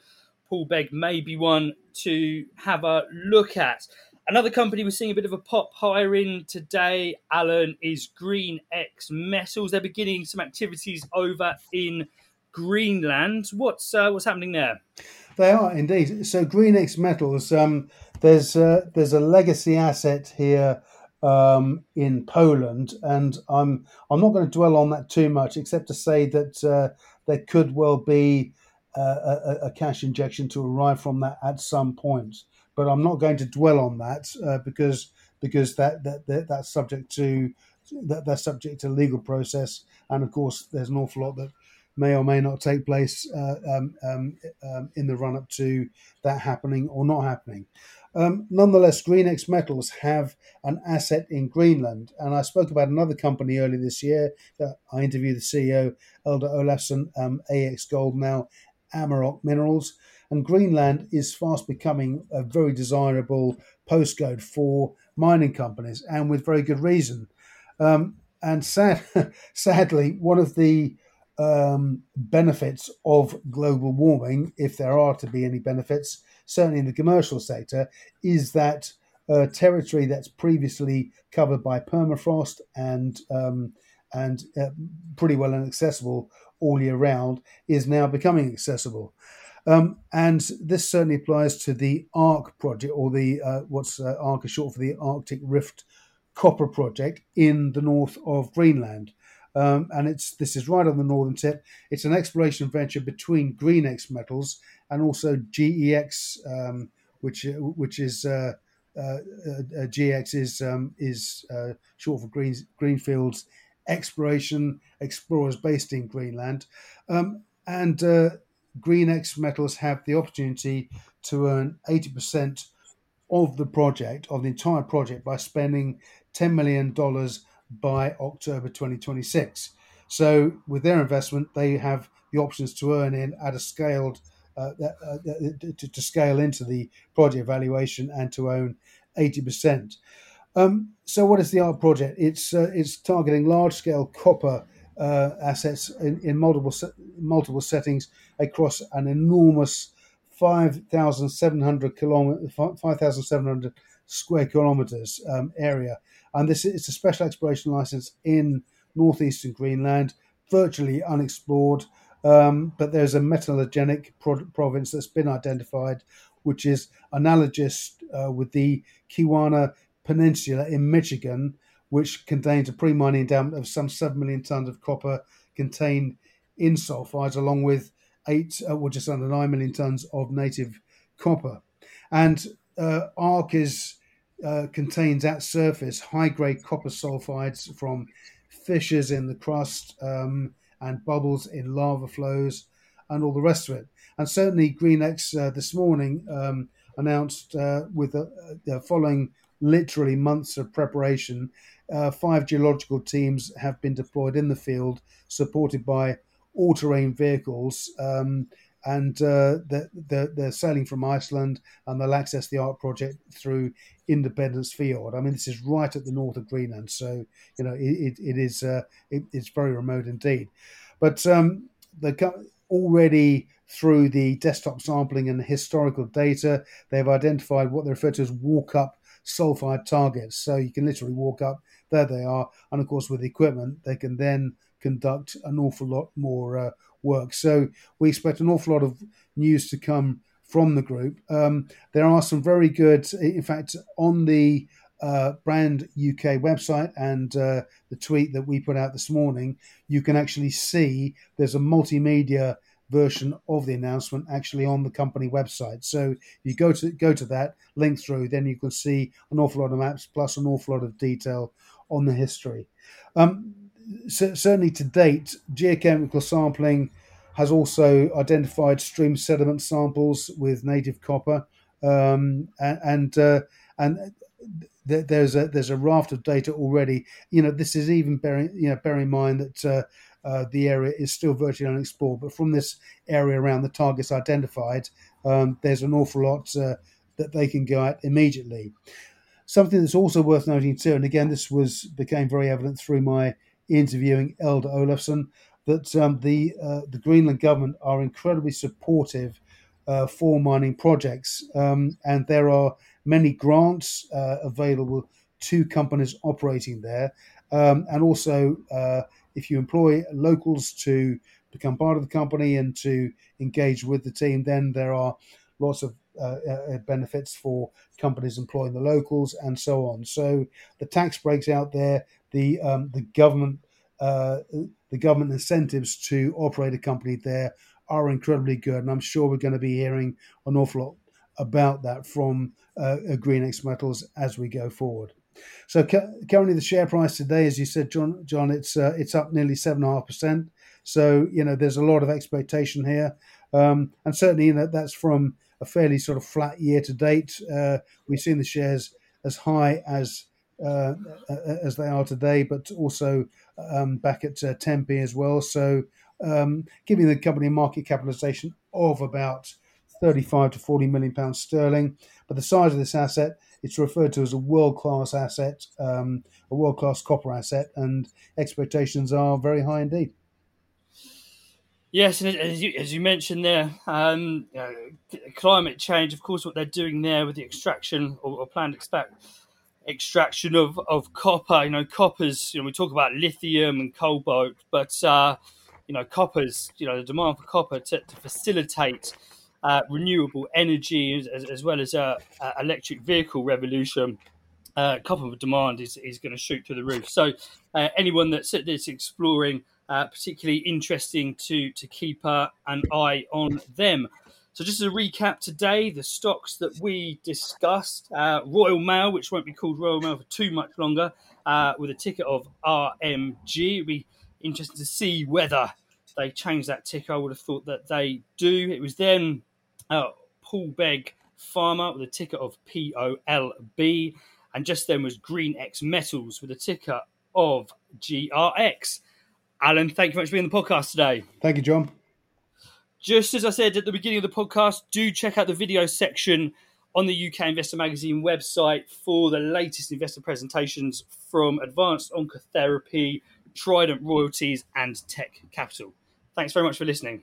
Poolbeg 0.51 0.93
may 0.93 1.21
be 1.21 1.37
one 1.37 1.73
to 1.95 2.45
have 2.57 2.85
a 2.85 3.05
look 3.13 3.57
at. 3.57 3.87
Another 4.29 4.51
company 4.51 4.85
we're 4.85 4.91
seeing 4.91 5.11
a 5.11 5.15
bit 5.15 5.25
of 5.25 5.33
a 5.33 5.39
pop 5.39 5.73
higher 5.75 6.15
in 6.15 6.45
today, 6.47 7.17
Alan, 7.33 7.77
is 7.83 8.07
Green 8.07 8.61
X 8.71 9.09
Metals. 9.11 9.73
They're 9.73 9.81
beginning 9.81 10.27
some 10.27 10.41
activities 10.41 11.05
over 11.13 11.57
in 11.73 12.07
Greenland. 12.53 13.49
What's 13.53 13.93
uh, 13.95 14.11
what's 14.11 14.25
happening 14.25 14.53
there? 14.53 14.81
They 15.37 15.51
are 15.51 15.73
indeed. 15.73 16.27
So 16.27 16.45
GreenX 16.45 16.99
Metals, 16.99 17.53
um, 17.53 17.89
there's 18.21 18.57
uh, 18.57 18.87
there's 18.95 19.13
a 19.13 19.21
legacy 19.21 19.77
asset 19.77 20.33
here 20.37 20.83
um, 21.23 21.85
in 21.95 22.27
Poland, 22.27 22.95
and 23.03 23.37
I'm 23.49 23.87
I'm 24.11 24.21
not 24.21 24.31
going 24.31 24.47
to 24.47 24.51
dwell 24.51 24.77
on 24.77 24.91
that 24.91 25.09
too 25.09 25.29
much, 25.29 25.57
except 25.57 25.89
to 25.89 25.95
say 25.95 26.27
that 26.27 26.65
uh, 26.65 26.95
there 27.27 27.45
could 27.47 27.75
well 27.75 27.97
be 27.97 28.53
uh, 28.97 29.39
a, 29.45 29.67
a, 29.67 29.71
cash 29.71 30.03
injection 30.03 30.49
to 30.51 30.67
arrive 30.67 31.01
from 31.01 31.21
that 31.21 31.39
at 31.43 31.61
some 31.61 31.95
point. 31.95 32.37
But 32.77 32.89
I'm 32.89 33.03
not 33.03 33.21
going 33.21 33.39
to 33.39 33.47
dwell 33.47 33.81
on 33.81 33.99
that 33.99 34.29
uh, 34.45 34.59
because 34.59 35.13
because 35.41 35.77
that, 35.77 36.05
that, 36.05 36.27
that 36.27 36.49
that's 36.49 36.73
subject 36.73 37.11
to 37.17 37.51
that 38.07 38.25
that's 38.27 38.45
subject 38.45 38.81
to 38.81 38.89
legal 38.89 39.19
process, 39.19 39.85
and 40.11 40.23
of 40.23 40.31
course 40.31 40.69
there's 40.73 40.89
an 40.89 40.97
awful 40.97 41.23
lot 41.23 41.37
that 41.37 41.51
may 41.97 42.15
or 42.15 42.25
may 42.25 42.41
not 42.41 42.61
take 42.61 42.87
place 42.87 43.31
uh, 43.35 43.57
um, 43.69 43.95
um, 44.03 44.37
um, 44.63 44.91
in 44.97 45.07
the 45.07 45.17
run 45.17 45.37
up 45.37 45.49
to 45.51 45.87
that 46.25 46.41
happening 46.41 46.89
or 46.89 47.05
not 47.05 47.23
happening. 47.23 47.67
Um, 48.15 48.47
nonetheless, 48.51 49.03
GreenX 49.03 49.49
Metals 49.49 49.91
have 50.03 50.37
an 50.65 50.81
asset 50.87 51.27
in 51.31 51.49
Greenland, 51.49 52.13
and 52.19 52.35
I 52.35 52.43
spoke 52.43 52.71
about 52.71 52.89
another 52.89 53.15
company 53.15 53.59
earlier 53.59 53.81
this 53.81 54.03
year. 54.03 54.33
Uh, 54.61 54.73
I 54.93 55.03
interviewed 55.03 55.37
the 55.37 55.41
CEO, 55.41 55.95
Eldur 56.27 56.53
Olafsson, 56.53 57.11
um, 57.17 57.41
AEX 57.51 57.87
Gold, 57.87 58.17
now 58.17 58.49
Amaroq 58.95 59.43
Minerals, 59.43 59.95
and 60.31 60.45
Greenland 60.45 61.09
is 61.11 61.35
fast 61.35 61.67
becoming 61.67 62.27
a 62.31 62.43
very 62.43 62.75
desirable 62.75 63.57
postcode 63.91 64.43
for 64.43 64.95
mining 65.17 65.55
companies, 65.55 66.05
and 66.11 66.29
with 66.29 66.45
very 66.45 66.63
good 66.63 66.81
reason. 66.81 67.29
Um, 67.81 68.17
and 68.43 68.65
sad, 68.65 69.05
sadly, 69.55 70.17
one 70.21 70.39
of 70.39 70.55
the 70.55 70.97
um, 71.43 72.03
benefits 72.15 72.91
of 73.05 73.41
global 73.51 73.93
warming, 73.93 74.53
if 74.57 74.77
there 74.77 74.99
are 74.99 75.15
to 75.17 75.27
be 75.27 75.45
any 75.45 75.59
benefits, 75.59 76.23
certainly 76.47 76.79
in 76.79 76.87
the 76.87 76.93
commercial 76.93 77.41
sector, 77.41 77.89
is 78.23 78.53
that 78.53 78.93
uh, 79.29 79.47
territory 79.47 80.07
that's 80.07 80.29
previously 80.29 81.11
covered 81.31 81.63
by 81.63 81.81
permafrost 81.81 82.61
and 82.77 83.21
um, 83.31 83.73
and 84.15 84.45
uh, 84.61 84.69
pretty 85.17 85.37
well 85.37 85.55
inaccessible 85.55 86.31
all 86.61 86.81
year 86.83 86.97
round 86.97 87.41
is 87.67 87.89
now 87.89 88.07
becoming 88.07 88.53
accessible. 88.53 89.15
Um, 89.67 89.99
and 90.13 90.41
this 90.61 90.91
certainly 90.91 91.15
applies 91.15 91.57
to 91.65 91.73
the 91.73 92.07
ARC 92.15 92.59
project, 92.59 92.93
or 92.95 93.11
the 93.11 93.41
uh, 93.41 93.61
what's 93.69 93.99
uh, 94.01 94.17
ARC 94.21 94.45
is 94.45 94.51
short 94.51 94.75
for 94.75 94.81
the 94.81 94.97
Arctic 95.01 95.41
Rift 95.43 95.85
Copper 96.35 96.67
Project 96.67 97.21
in 97.37 97.73
the 97.73 97.83
north 97.83 98.19
of 98.27 98.53
Greenland. 98.53 99.13
Um, 99.55 99.89
and 99.91 100.09
it's 100.09 100.35
this 100.37 100.57
is 100.57 100.69
right 100.69 100.87
on 100.87 100.97
the 100.97 101.05
northern 101.05 101.35
tip. 101.35 101.65
It's 101.91 102.05
an 102.05 102.15
exploration 102.15 102.71
venture 102.71 103.01
between 103.01 103.55
GreenX 103.55 104.11
Metals 104.11 104.61
and 104.91 105.03
also 105.03 105.37
GEX, 105.37 106.39
um, 106.47 106.91
which 107.21 107.47
which 107.59 107.99
is 107.99 108.25
uh, 108.25 108.55
uh, 108.97 109.01
uh, 109.01 109.87
GX 109.87 110.35
is 110.35 110.61
um, 110.61 110.95
is 110.99 111.45
uh, 111.51 111.75
short 111.97 112.21
for 112.23 112.29
Green, 112.29 112.55
Greenfields 112.77 113.47
Exploration 113.89 114.81
Explorers 115.01 115.57
based 115.57 115.93
in 115.93 116.07
Greenland, 116.07 116.67
um, 117.09 117.43
and 117.67 118.03
uh, 118.03 118.31
GreenX 118.81 119.39
Metals 119.39 119.77
have 119.77 120.03
the 120.05 120.15
opportunity 120.15 120.91
to 121.25 121.47
earn 121.47 121.79
eighty 121.89 122.11
percent 122.11 122.67
of 123.31 123.57
the 123.57 123.67
project 123.67 124.27
of 124.31 124.43
the 124.43 124.49
entire 124.49 124.83
project 124.83 125.25
by 125.25 125.37
spending 125.37 126.01
ten 126.35 126.55
million 126.55 126.93
dollars 126.93 127.45
by 127.81 128.15
October 128.21 128.69
2026. 128.69 129.71
So, 130.09 130.53
with 130.67 130.83
their 130.83 131.01
investment, 131.01 131.49
they 131.55 131.79
have 131.79 132.11
the 132.33 132.39
options 132.39 132.75
to 132.75 132.95
earn 132.95 133.15
in 133.15 133.35
at 133.43 133.55
a 133.55 133.59
scaled 133.59 134.21
uh, 134.57 134.73
uh, 134.85 135.19
to, 135.79 135.89
to, 135.89 136.03
scale 136.03 136.39
into 136.39 136.65
the 136.65 136.91
project 137.15 137.47
valuation 137.47 138.11
and 138.11 138.31
to 138.33 138.51
own 138.51 138.77
80%. 139.17 139.97
Um, 140.55 140.91
so, 141.07 141.25
what 141.25 141.41
is 141.41 141.51
the 141.51 141.61
ARC 141.61 141.81
project? 141.81 142.17
It's 142.19 142.53
uh, 142.53 142.71
it's 142.75 142.99
targeting 142.99 143.47
large 143.47 143.73
scale 143.73 144.05
copper 144.07 144.67
uh, 144.99 145.31
assets 145.41 145.91
in, 146.01 146.21
in 146.23 146.37
multiple 146.37 146.75
multiple 147.19 147.63
settings 147.63 148.09
across 148.39 148.83
an 148.93 149.07
enormous 149.07 149.93
5,700 150.33 151.97
kilometer 151.97 152.49
5,700 152.51 153.73
square 154.07 154.47
kilometers 154.47 155.21
um, 155.29 155.53
area, 155.59 155.99
and 156.35 156.49
this 156.49 156.65
is 156.65 156.89
a 156.89 156.93
special 156.93 157.27
exploration 157.27 157.73
license 157.73 158.13
in 158.25 158.63
northeastern 158.95 159.53
Greenland, 159.53 160.15
virtually 160.51 161.03
unexplored. 161.03 161.85
Um, 162.25 162.73
but 162.79 162.93
there's 162.93 163.17
a 163.17 163.21
metallogenic 163.21 164.13
pro- 164.21 164.45
province 164.45 164.93
that's 164.93 165.09
been 165.09 165.29
identified, 165.29 166.05
which 166.45 166.65
is 166.67 166.89
analogous 167.11 167.97
uh, 168.17 168.31
with 168.31 168.53
the 168.53 168.85
Keweenaw 169.11 169.73
Peninsula 170.05 170.67
in 170.69 170.91
Michigan, 170.91 171.55
which 171.89 172.25
contains 172.27 172.69
a 172.69 172.73
pre-mining 172.73 173.23
endowment 173.23 173.57
of 173.57 173.67
some 173.67 173.89
seven 173.89 174.21
million 174.21 174.43
tons 174.43 174.69
of 174.69 174.81
copper 174.81 175.23
contained 175.57 176.17
in 176.57 176.75
sulfides, 176.75 177.37
along 177.37 177.65
with 177.65 177.91
eight, 178.29 178.63
uh, 178.69 178.75
or 178.75 178.89
just 178.89 179.09
under 179.09 179.27
nine 179.27 179.51
million 179.51 179.73
tons 179.73 180.07
of 180.13 180.31
native 180.31 180.81
copper. 181.19 181.61
And 182.11 182.47
uh, 182.79 183.09
ARC 183.17 183.55
is 183.55 183.95
uh, 184.45 184.67
contains 184.73 185.25
at 185.25 185.43
surface 185.43 186.01
high-grade 186.01 186.65
copper 186.65 186.89
sulfides 186.89 187.73
from 187.77 188.07
fissures 188.49 189.11
in 189.11 189.27
the 189.27 189.35
crust 189.35 189.97
um, 190.03 190.53
and 190.81 191.05
bubbles 191.05 191.47
in 191.47 191.75
lava 191.75 192.09
flows 192.09 192.67
and 193.09 193.23
all 193.23 193.33
the 193.33 193.41
rest 193.41 193.69
of 193.69 193.77
it. 193.77 193.87
And 194.19 194.29
certainly, 194.29 194.77
GreenX 194.79 195.39
uh, 195.39 195.51
this 195.51 195.75
morning 195.75 196.27
um, 196.31 196.69
announced 196.99 197.55
uh, 197.55 197.83
with 197.95 198.13
the 198.13 198.81
following 198.89 199.31
literally 199.61 200.17
months 200.17 200.57
of 200.57 200.73
preparation, 200.73 201.51
uh, 201.93 202.11
five 202.11 202.47
geological 202.47 203.01
teams 203.01 203.53
have 203.57 203.81
been 203.81 203.95
deployed 203.95 204.37
in 204.37 204.49
the 204.49 204.57
field, 204.57 205.01
supported 205.29 205.87
by 205.87 206.19
all-terrain 206.55 207.15
vehicles. 207.15 207.91
Um, 207.99 208.49
and 208.85 209.21
uh, 209.23 209.59
they're, 209.69 210.29
they're, 210.35 210.53
sailing 210.53 210.85
from 210.85 211.05
Iceland 211.05 211.61
and 211.87 212.01
they'll 212.01 212.15
access 212.15 212.49
the 212.49 212.59
ARC 212.59 212.81
project 212.81 213.17
through 213.33 213.73
Independence 214.09 214.73
Fjord. 214.73 215.15
I 215.15 215.21
mean, 215.21 215.33
this 215.33 215.49
is 215.49 215.63
right 215.63 215.95
at 215.95 216.05
the 216.05 216.13
north 216.13 216.37
of 216.37 216.49
Greenland, 216.49 216.91
so 216.91 217.25
you 217.59 217.65
know 217.65 217.75
it, 217.79 218.19
it 218.19 218.39
is 218.39 218.63
uh, 218.63 218.83
it, 219.11 219.23
it's 219.33 219.49
very 219.49 219.73
remote 219.73 220.07
indeed. 220.07 220.49
But 221.01 221.25
um, 221.27 221.69
the 222.01 222.47
already 222.71 223.49
through 223.69 224.09
the 224.11 224.37
desktop 224.37 224.83
sampling 224.83 225.29
and 225.29 225.43
historical 225.43 226.05
data, 226.07 226.65
they've 226.91 227.09
identified 227.09 227.71
what 227.71 227.85
they 227.85 227.91
refer 227.91 228.11
to 228.11 228.23
as 228.23 228.31
walk 228.31 228.75
up 228.75 228.99
sulfide 229.25 229.87
targets. 229.87 230.37
So 230.37 230.57
you 230.57 230.73
can 230.73 230.87
literally 230.87 231.15
walk 231.15 231.41
up, 231.43 231.63
there 231.91 232.07
they 232.07 232.25
are, 232.25 232.49
and 232.71 232.81
of 232.81 232.89
course 232.89 233.09
with 233.09 233.21
the 233.21 233.27
equipment 233.27 233.79
they 233.85 233.97
can 233.97 234.17
then 234.17 234.55
conduct 234.81 235.37
an 235.45 235.59
awful 235.59 235.87
lot 235.87 236.11
more 236.17 236.59
uh, 236.59 236.71
work. 237.03 237.35
So 237.35 237.69
we 237.99 238.09
expect 238.09 238.41
an 238.41 238.49
awful 238.49 238.75
lot 238.75 238.83
of 238.83 239.03
news 239.37 239.69
to 239.71 239.77
come 239.77 240.21
from 240.45 240.75
the 240.75 240.83
group. 240.83 241.19
Um, 241.31 241.69
there 241.93 242.05
are 242.05 242.23
some 242.23 242.43
very 242.43 242.69
good, 242.69 243.13
in 243.15 243.43
fact, 243.43 243.75
on 243.97 244.27
the 244.27 244.67
uh, 245.01 245.33
Brand 245.45 245.89
UK 245.97 246.39
website 246.41 246.93
and 246.97 247.35
uh, 247.37 247.63
the 247.91 247.97
tweet 247.97 248.33
that 248.33 248.47
we 248.47 248.61
put 248.61 248.77
out 248.77 248.93
this 248.93 249.11
morning, 249.11 249.57
you 249.89 250.01
can 250.01 250.17
actually 250.17 250.51
see 250.51 251.15
there's 251.37 251.57
a 251.57 251.59
multimedia 251.59 252.57
version 252.91 253.35
of 253.49 253.67
the 253.67 253.75
announcement 253.75 254.27
actually 254.31 254.67
on 254.67 254.83
the 254.83 254.91
company 254.91 255.29
website. 255.29 255.83
So 255.83 256.15
you 256.45 256.55
go 256.55 256.73
to 256.73 256.91
go 256.93 257.13
to 257.15 257.25
that 257.27 257.57
link 257.75 257.99
through, 257.99 258.29
then 258.29 258.47
you 258.47 258.57
can 258.57 258.71
see 258.71 259.13
an 259.31 259.41
awful 259.41 259.63
lot 259.63 259.73
of 259.73 259.79
maps 259.79 260.07
plus 260.07 260.37
an 260.37 260.47
awful 260.47 260.75
lot 260.75 260.85
of 260.85 260.99
detail 260.99 261.53
on 261.89 262.05
the 262.05 262.13
history. 262.13 262.67
Um, 263.17 263.55
certainly 264.09 264.71
to 264.73 264.85
date, 264.85 265.37
geochemical 265.55 266.23
sampling 266.23 266.91
has 267.35 267.51
also 267.51 268.13
identified 268.15 268.81
stream 268.81 269.17
sediment 269.17 269.63
samples 269.63 270.31
with 270.37 270.65
native 270.65 271.01
copper, 271.01 271.47
um, 271.83 272.49
and 272.59 272.79
and, 272.85 273.19
uh, 273.19 273.41
and 273.79 274.13
there's 274.85 275.37
a 275.37 275.49
there's 275.49 275.71
a 275.71 275.77
raft 275.77 276.13
of 276.13 276.23
data 276.23 276.53
already. 276.53 277.07
You 277.31 277.43
know, 277.43 277.51
this 277.51 277.75
is 277.77 277.91
even 277.91 278.17
bearing 278.17 278.51
you 278.55 278.69
know 278.69 278.77
bear 278.77 278.99
in 278.99 279.11
mind 279.11 279.41
that. 279.41 279.65
Uh, 279.65 279.83
uh, 280.25 280.45
the 280.53 280.69
area 280.69 280.93
is 281.01 281.13
still 281.13 281.35
virtually 281.35 281.69
unexplored, 281.69 282.21
but 282.21 282.33
from 282.33 282.53
this 282.53 282.77
area 283.09 283.41
around 283.41 283.63
the 283.63 283.69
targets 283.69 284.13
identified, 284.13 284.89
um, 285.25 285.59
there's 285.63 285.83
an 285.83 285.93
awful 285.93 286.23
lot 286.23 286.55
uh, 286.55 286.77
that 287.17 287.33
they 287.33 287.49
can 287.49 287.65
go 287.65 287.85
at 287.85 287.99
immediately. 288.05 288.73
Something 289.47 289.81
that's 289.81 289.97
also 289.97 290.23
worth 290.23 290.47
noting 290.47 290.77
too, 290.77 290.95
and 290.95 291.05
again, 291.05 291.29
this 291.29 291.51
was 291.51 291.85
became 291.85 292.29
very 292.29 292.49
evident 292.49 292.79
through 292.79 293.01
my 293.01 293.35
interviewing 293.79 294.37
Eldur 294.41 294.75
Olafsson 294.75 295.29
that 295.67 295.95
um, 295.97 296.19
the 296.21 296.55
uh, 296.63 296.81
the 296.89 296.99
Greenland 296.99 297.41
government 297.41 297.77
are 297.83 298.03
incredibly 298.03 298.51
supportive 298.51 299.41
uh, 299.87 300.07
for 300.07 300.41
mining 300.41 300.75
projects, 300.75 301.45
um, 301.55 301.97
and 302.05 302.27
there 302.27 302.51
are 302.51 302.77
many 303.05 303.33
grants 303.33 304.11
uh, 304.13 304.37
available 304.43 305.09
to 305.41 305.65
companies 305.65 306.17
operating 306.23 306.81
there, 306.81 307.13
um, 307.53 307.87
and 307.91 308.03
also 308.03 308.57
uh, 308.71 309.03
if 309.35 309.51
you 309.51 309.59
employ 309.59 310.03
locals 310.13 310.73
to 310.73 311.19
become 311.51 311.77
part 311.77 311.97
of 311.97 312.03
the 312.03 312.09
company 312.09 312.57
and 312.57 312.77
to 312.77 313.11
engage 313.41 313.85
with 313.85 314.03
the 314.05 314.11
team, 314.11 314.43
then 314.43 314.73
there 314.73 314.95
are 314.95 315.17
lots 315.59 315.83
of 315.83 315.95
uh, 316.21 316.37
uh, 316.51 316.79
benefits 316.87 317.35
for 317.35 317.71
companies 317.99 318.39
employing 318.39 318.73
the 318.73 318.81
locals 318.81 319.35
and 319.35 319.59
so 319.59 319.87
on. 319.87 320.05
So 320.05 320.47
the 320.79 320.87
tax 320.87 321.19
breaks 321.19 321.49
out 321.49 321.73
there, 321.73 322.07
the 322.31 322.61
um, 322.61 322.91
the 322.93 323.03
government 323.03 323.61
uh, 324.01 324.41
the 324.91 324.99
government 324.99 325.33
incentives 325.33 325.97
to 326.09 326.35
operate 326.37 326.75
a 326.75 326.79
company 326.79 327.17
there 327.17 327.55
are 327.89 328.11
incredibly 328.11 328.57
good, 328.57 328.81
and 328.81 328.91
I'm 328.91 329.01
sure 329.01 329.29
we're 329.29 329.37
going 329.37 329.53
to 329.53 329.59
be 329.59 329.77
hearing 329.77 330.17
an 330.47 330.57
awful 330.57 330.83
lot 330.83 330.97
about 331.39 331.83
that 331.83 332.07
from 332.07 332.53
uh, 332.77 332.97
GreenX 333.11 333.65
Metals 333.65 334.07
as 334.17 334.39
we 334.39 334.49
go 334.49 334.71
forward. 334.71 335.13
So 335.67 335.83
cu- 335.85 336.25
currently, 336.31 336.55
the 336.55 336.61
share 336.61 336.87
price 336.87 337.17
today, 337.17 337.47
as 337.47 337.59
you 337.59 337.65
said, 337.65 337.91
John, 337.91 338.23
John, 338.25 338.51
it's 338.51 338.77
uh, 338.77 338.95
it's 338.97 339.15
up 339.15 339.33
nearly 339.33 339.55
seven 339.55 339.83
and 339.83 339.93
a 339.93 339.95
half 339.95 340.07
percent. 340.07 340.51
So 340.85 341.29
you 341.33 341.45
know, 341.45 341.57
there's 341.57 341.77
a 341.77 341.85
lot 341.85 342.03
of 342.03 342.11
expectation 342.11 342.85
here, 342.85 343.17
um, 343.53 343.93
and 344.05 344.17
certainly, 344.17 344.47
you 344.47 344.55
know, 344.55 344.67
that's 344.67 344.93
from 344.93 345.35
a 345.63 345.65
fairly 345.65 345.97
sort 345.97 346.19
of 346.19 346.25
flat 346.25 346.61
year 346.61 346.81
to 346.83 346.93
date. 346.93 347.41
Uh, 347.51 347.79
we've 348.09 348.21
seen 348.21 348.37
the 348.37 348.45
shares 348.45 348.95
as 349.25 349.37
high 349.37 349.83
as 349.87 350.27
uh, 350.63 350.95
as 351.63 351.77
they 351.77 351.87
are 351.87 352.05
today, 352.05 352.43
but 352.43 352.71
also 352.73 353.25
um, 353.59 353.97
back 353.97 354.25
at 354.25 354.43
uh, 354.45 354.55
10p 354.55 355.03
as 355.03 355.15
well. 355.15 355.41
So, 355.41 355.85
um, 356.23 356.67
giving 356.87 357.09
the 357.09 357.17
company 357.17 357.49
a 357.49 357.51
market 357.51 357.87
capitalization 357.87 358.55
of 358.73 359.01
about 359.01 359.53
35 360.01 360.53
to 360.53 360.59
40 360.59 360.87
million 360.87 361.15
pounds 361.15 361.41
sterling. 361.41 361.97
But 362.29 362.37
the 362.37 362.43
size 362.43 362.73
of 362.73 362.79
this 362.79 362.95
asset, 362.95 363.39
it's 363.63 363.79
referred 363.79 364.13
to 364.15 364.23
as 364.23 364.33
a 364.33 364.39
world 364.39 364.77
class 364.77 365.15
asset, 365.15 365.67
um, 365.79 366.25
a 366.51 366.55
world 366.55 366.79
class 366.79 367.03
copper 367.03 367.33
asset, 367.33 367.67
and 367.77 368.09
expectations 368.39 369.13
are 369.13 369.39
very 369.39 369.63
high 369.63 369.81
indeed. 369.81 370.13
Yes, 371.93 372.23
and 372.23 372.35
as 372.35 372.63
you, 372.63 372.73
as 372.79 372.95
you 372.95 373.03
mentioned 373.03 373.45
there, 373.45 373.71
um, 373.87 374.47
know, 374.55 374.75
climate 375.37 375.79
change, 375.79 376.15
of 376.15 376.23
course, 376.23 376.43
what 376.43 376.55
they're 376.55 376.65
doing 376.65 377.03
there 377.03 377.27
with 377.27 377.37
the 377.37 377.43
extraction 377.43 378.17
or, 378.23 378.41
or 378.41 378.47
planned 378.47 378.75
expect, 378.75 379.13
extraction 379.87 380.57
of, 380.57 380.81
of 380.89 381.13
copper. 381.13 381.65
You 381.65 381.71
know, 381.71 381.85
coppers, 381.85 382.55
you 382.55 382.61
know, 382.61 382.65
we 382.65 382.73
talk 382.73 382.93
about 382.93 383.13
lithium 383.13 383.79
and 383.79 383.95
cobalt, 383.95 384.55
but, 384.71 385.05
uh, 385.05 385.37
you 385.87 385.93
know, 385.93 386.03
coppers, 386.03 386.73
you 386.79 386.87
know, 386.87 386.97
the 386.97 387.03
demand 387.03 387.37
for 387.37 387.45
copper 387.45 387.79
to, 387.79 388.01
to 388.01 388.17
facilitate 388.17 389.13
uh, 389.63 389.83
renewable 389.91 390.49
energy 390.55 391.15
as, 391.31 391.45
as 391.51 391.63
well 391.63 391.79
as 391.79 391.93
a, 391.93 392.17
a 392.41 392.53
electric 392.61 393.03
vehicle 393.03 393.45
revolution. 393.45 394.17
Uh, 394.77 394.99
copper 395.05 395.37
demand 395.37 395.79
is, 395.79 395.99
is 395.99 396.19
going 396.19 396.33
to 396.33 396.39
shoot 396.39 396.67
through 396.67 396.77
the 396.77 396.85
roof. 396.85 397.07
So, 397.07 397.33
uh, 397.75 397.89
anyone 397.99 398.31
that's, 398.31 398.53
that's 398.53 398.89
exploring, 398.89 399.63
uh, 399.89 400.07
particularly 400.07 400.59
interesting 400.59 401.35
to 401.37 401.73
to 401.73 401.87
keep 401.87 402.25
uh, 402.25 402.49
an 402.67 402.83
eye 402.93 403.25
on 403.33 403.61
them. 403.77 404.09
So, 404.55 404.65
just 404.65 404.81
as 404.83 404.87
a 404.87 404.91
recap 404.91 405.41
today, 405.41 405.91
the 405.91 406.03
stocks 406.03 406.57
that 406.57 406.79
we 406.79 407.19
discussed 407.25 408.11
uh, 408.13 408.41
Royal 408.45 408.79
Mail, 408.79 409.11
which 409.11 409.33
won't 409.33 409.47
be 409.47 409.53
called 409.53 409.79
Royal 409.79 410.01
Mail 410.01 410.19
for 410.19 410.25
too 410.25 410.51
much 410.51 410.71
longer, 410.77 411.13
uh, 411.47 411.73
with 411.79 411.91
a 411.91 411.95
ticker 411.95 412.25
of 412.25 412.47
RMG. 412.65 413.81
It'll 413.81 413.87
be 413.87 414.07
interesting 414.43 414.77
to 414.77 414.85
see 414.85 415.25
whether 415.25 415.73
they 416.17 416.31
change 416.31 416.67
that 416.67 416.85
ticker. 416.85 417.13
I 417.13 417.17
would 417.17 417.33
have 417.33 417.41
thought 417.41 417.65
that 417.67 417.89
they 417.89 418.23
do. 418.37 418.71
It 418.71 418.81
was 418.81 418.97
then 418.97 419.43
uh, 419.89 420.09
Poolbeg 420.45 421.09
Pharma 421.39 421.93
with 421.95 422.09
a 422.09 422.11
ticker 422.11 422.37
of 422.37 422.57
POLB. 422.67 424.15
And 424.55 424.67
just 424.67 424.87
then 424.87 425.03
was 425.03 425.17
GreenX 425.19 425.83
Metals 425.83 426.43
with 426.43 426.51
a 426.51 426.55
ticker 426.55 427.01
of 427.35 427.73
GRX. 427.99 429.01
Alan, 429.63 429.89
thank 429.89 430.11
you 430.11 430.15
very 430.15 430.25
much 430.25 430.31
for 430.31 430.35
being 430.35 430.45
on 430.45 430.51
the 430.51 430.57
podcast 430.57 430.91
today. 430.91 431.23
Thank 431.41 431.57
you, 431.57 431.63
John. 431.63 431.91
Just 433.01 433.33
as 433.35 433.45
I 433.45 433.51
said 433.51 433.77
at 433.77 433.85
the 433.85 433.93
beginning 433.93 434.19
of 434.19 434.23
the 434.23 434.29
podcast, 434.29 434.83
do 434.91 435.11
check 435.13 435.39
out 435.39 435.47
the 435.47 435.55
video 435.55 435.87
section 435.87 436.53
on 436.95 437.07
the 437.07 437.29
UK 437.29 437.49
Investor 437.49 437.77
Magazine 437.77 438.23
website 438.23 438.91
for 438.91 439.31
the 439.31 439.39
latest 439.39 439.93
investor 439.93 440.21
presentations 440.21 441.05
from 441.31 441.61
Advanced 441.61 442.13
Oncotherapy, 442.13 443.23
Trident 443.55 444.03
Royalties, 444.03 444.65
and 444.75 445.07
Tech 445.09 445.41
Capital. 445.53 445.93
Thanks 446.35 446.53
very 446.53 446.65
much 446.67 446.77
for 446.77 446.85
listening. 446.85 447.23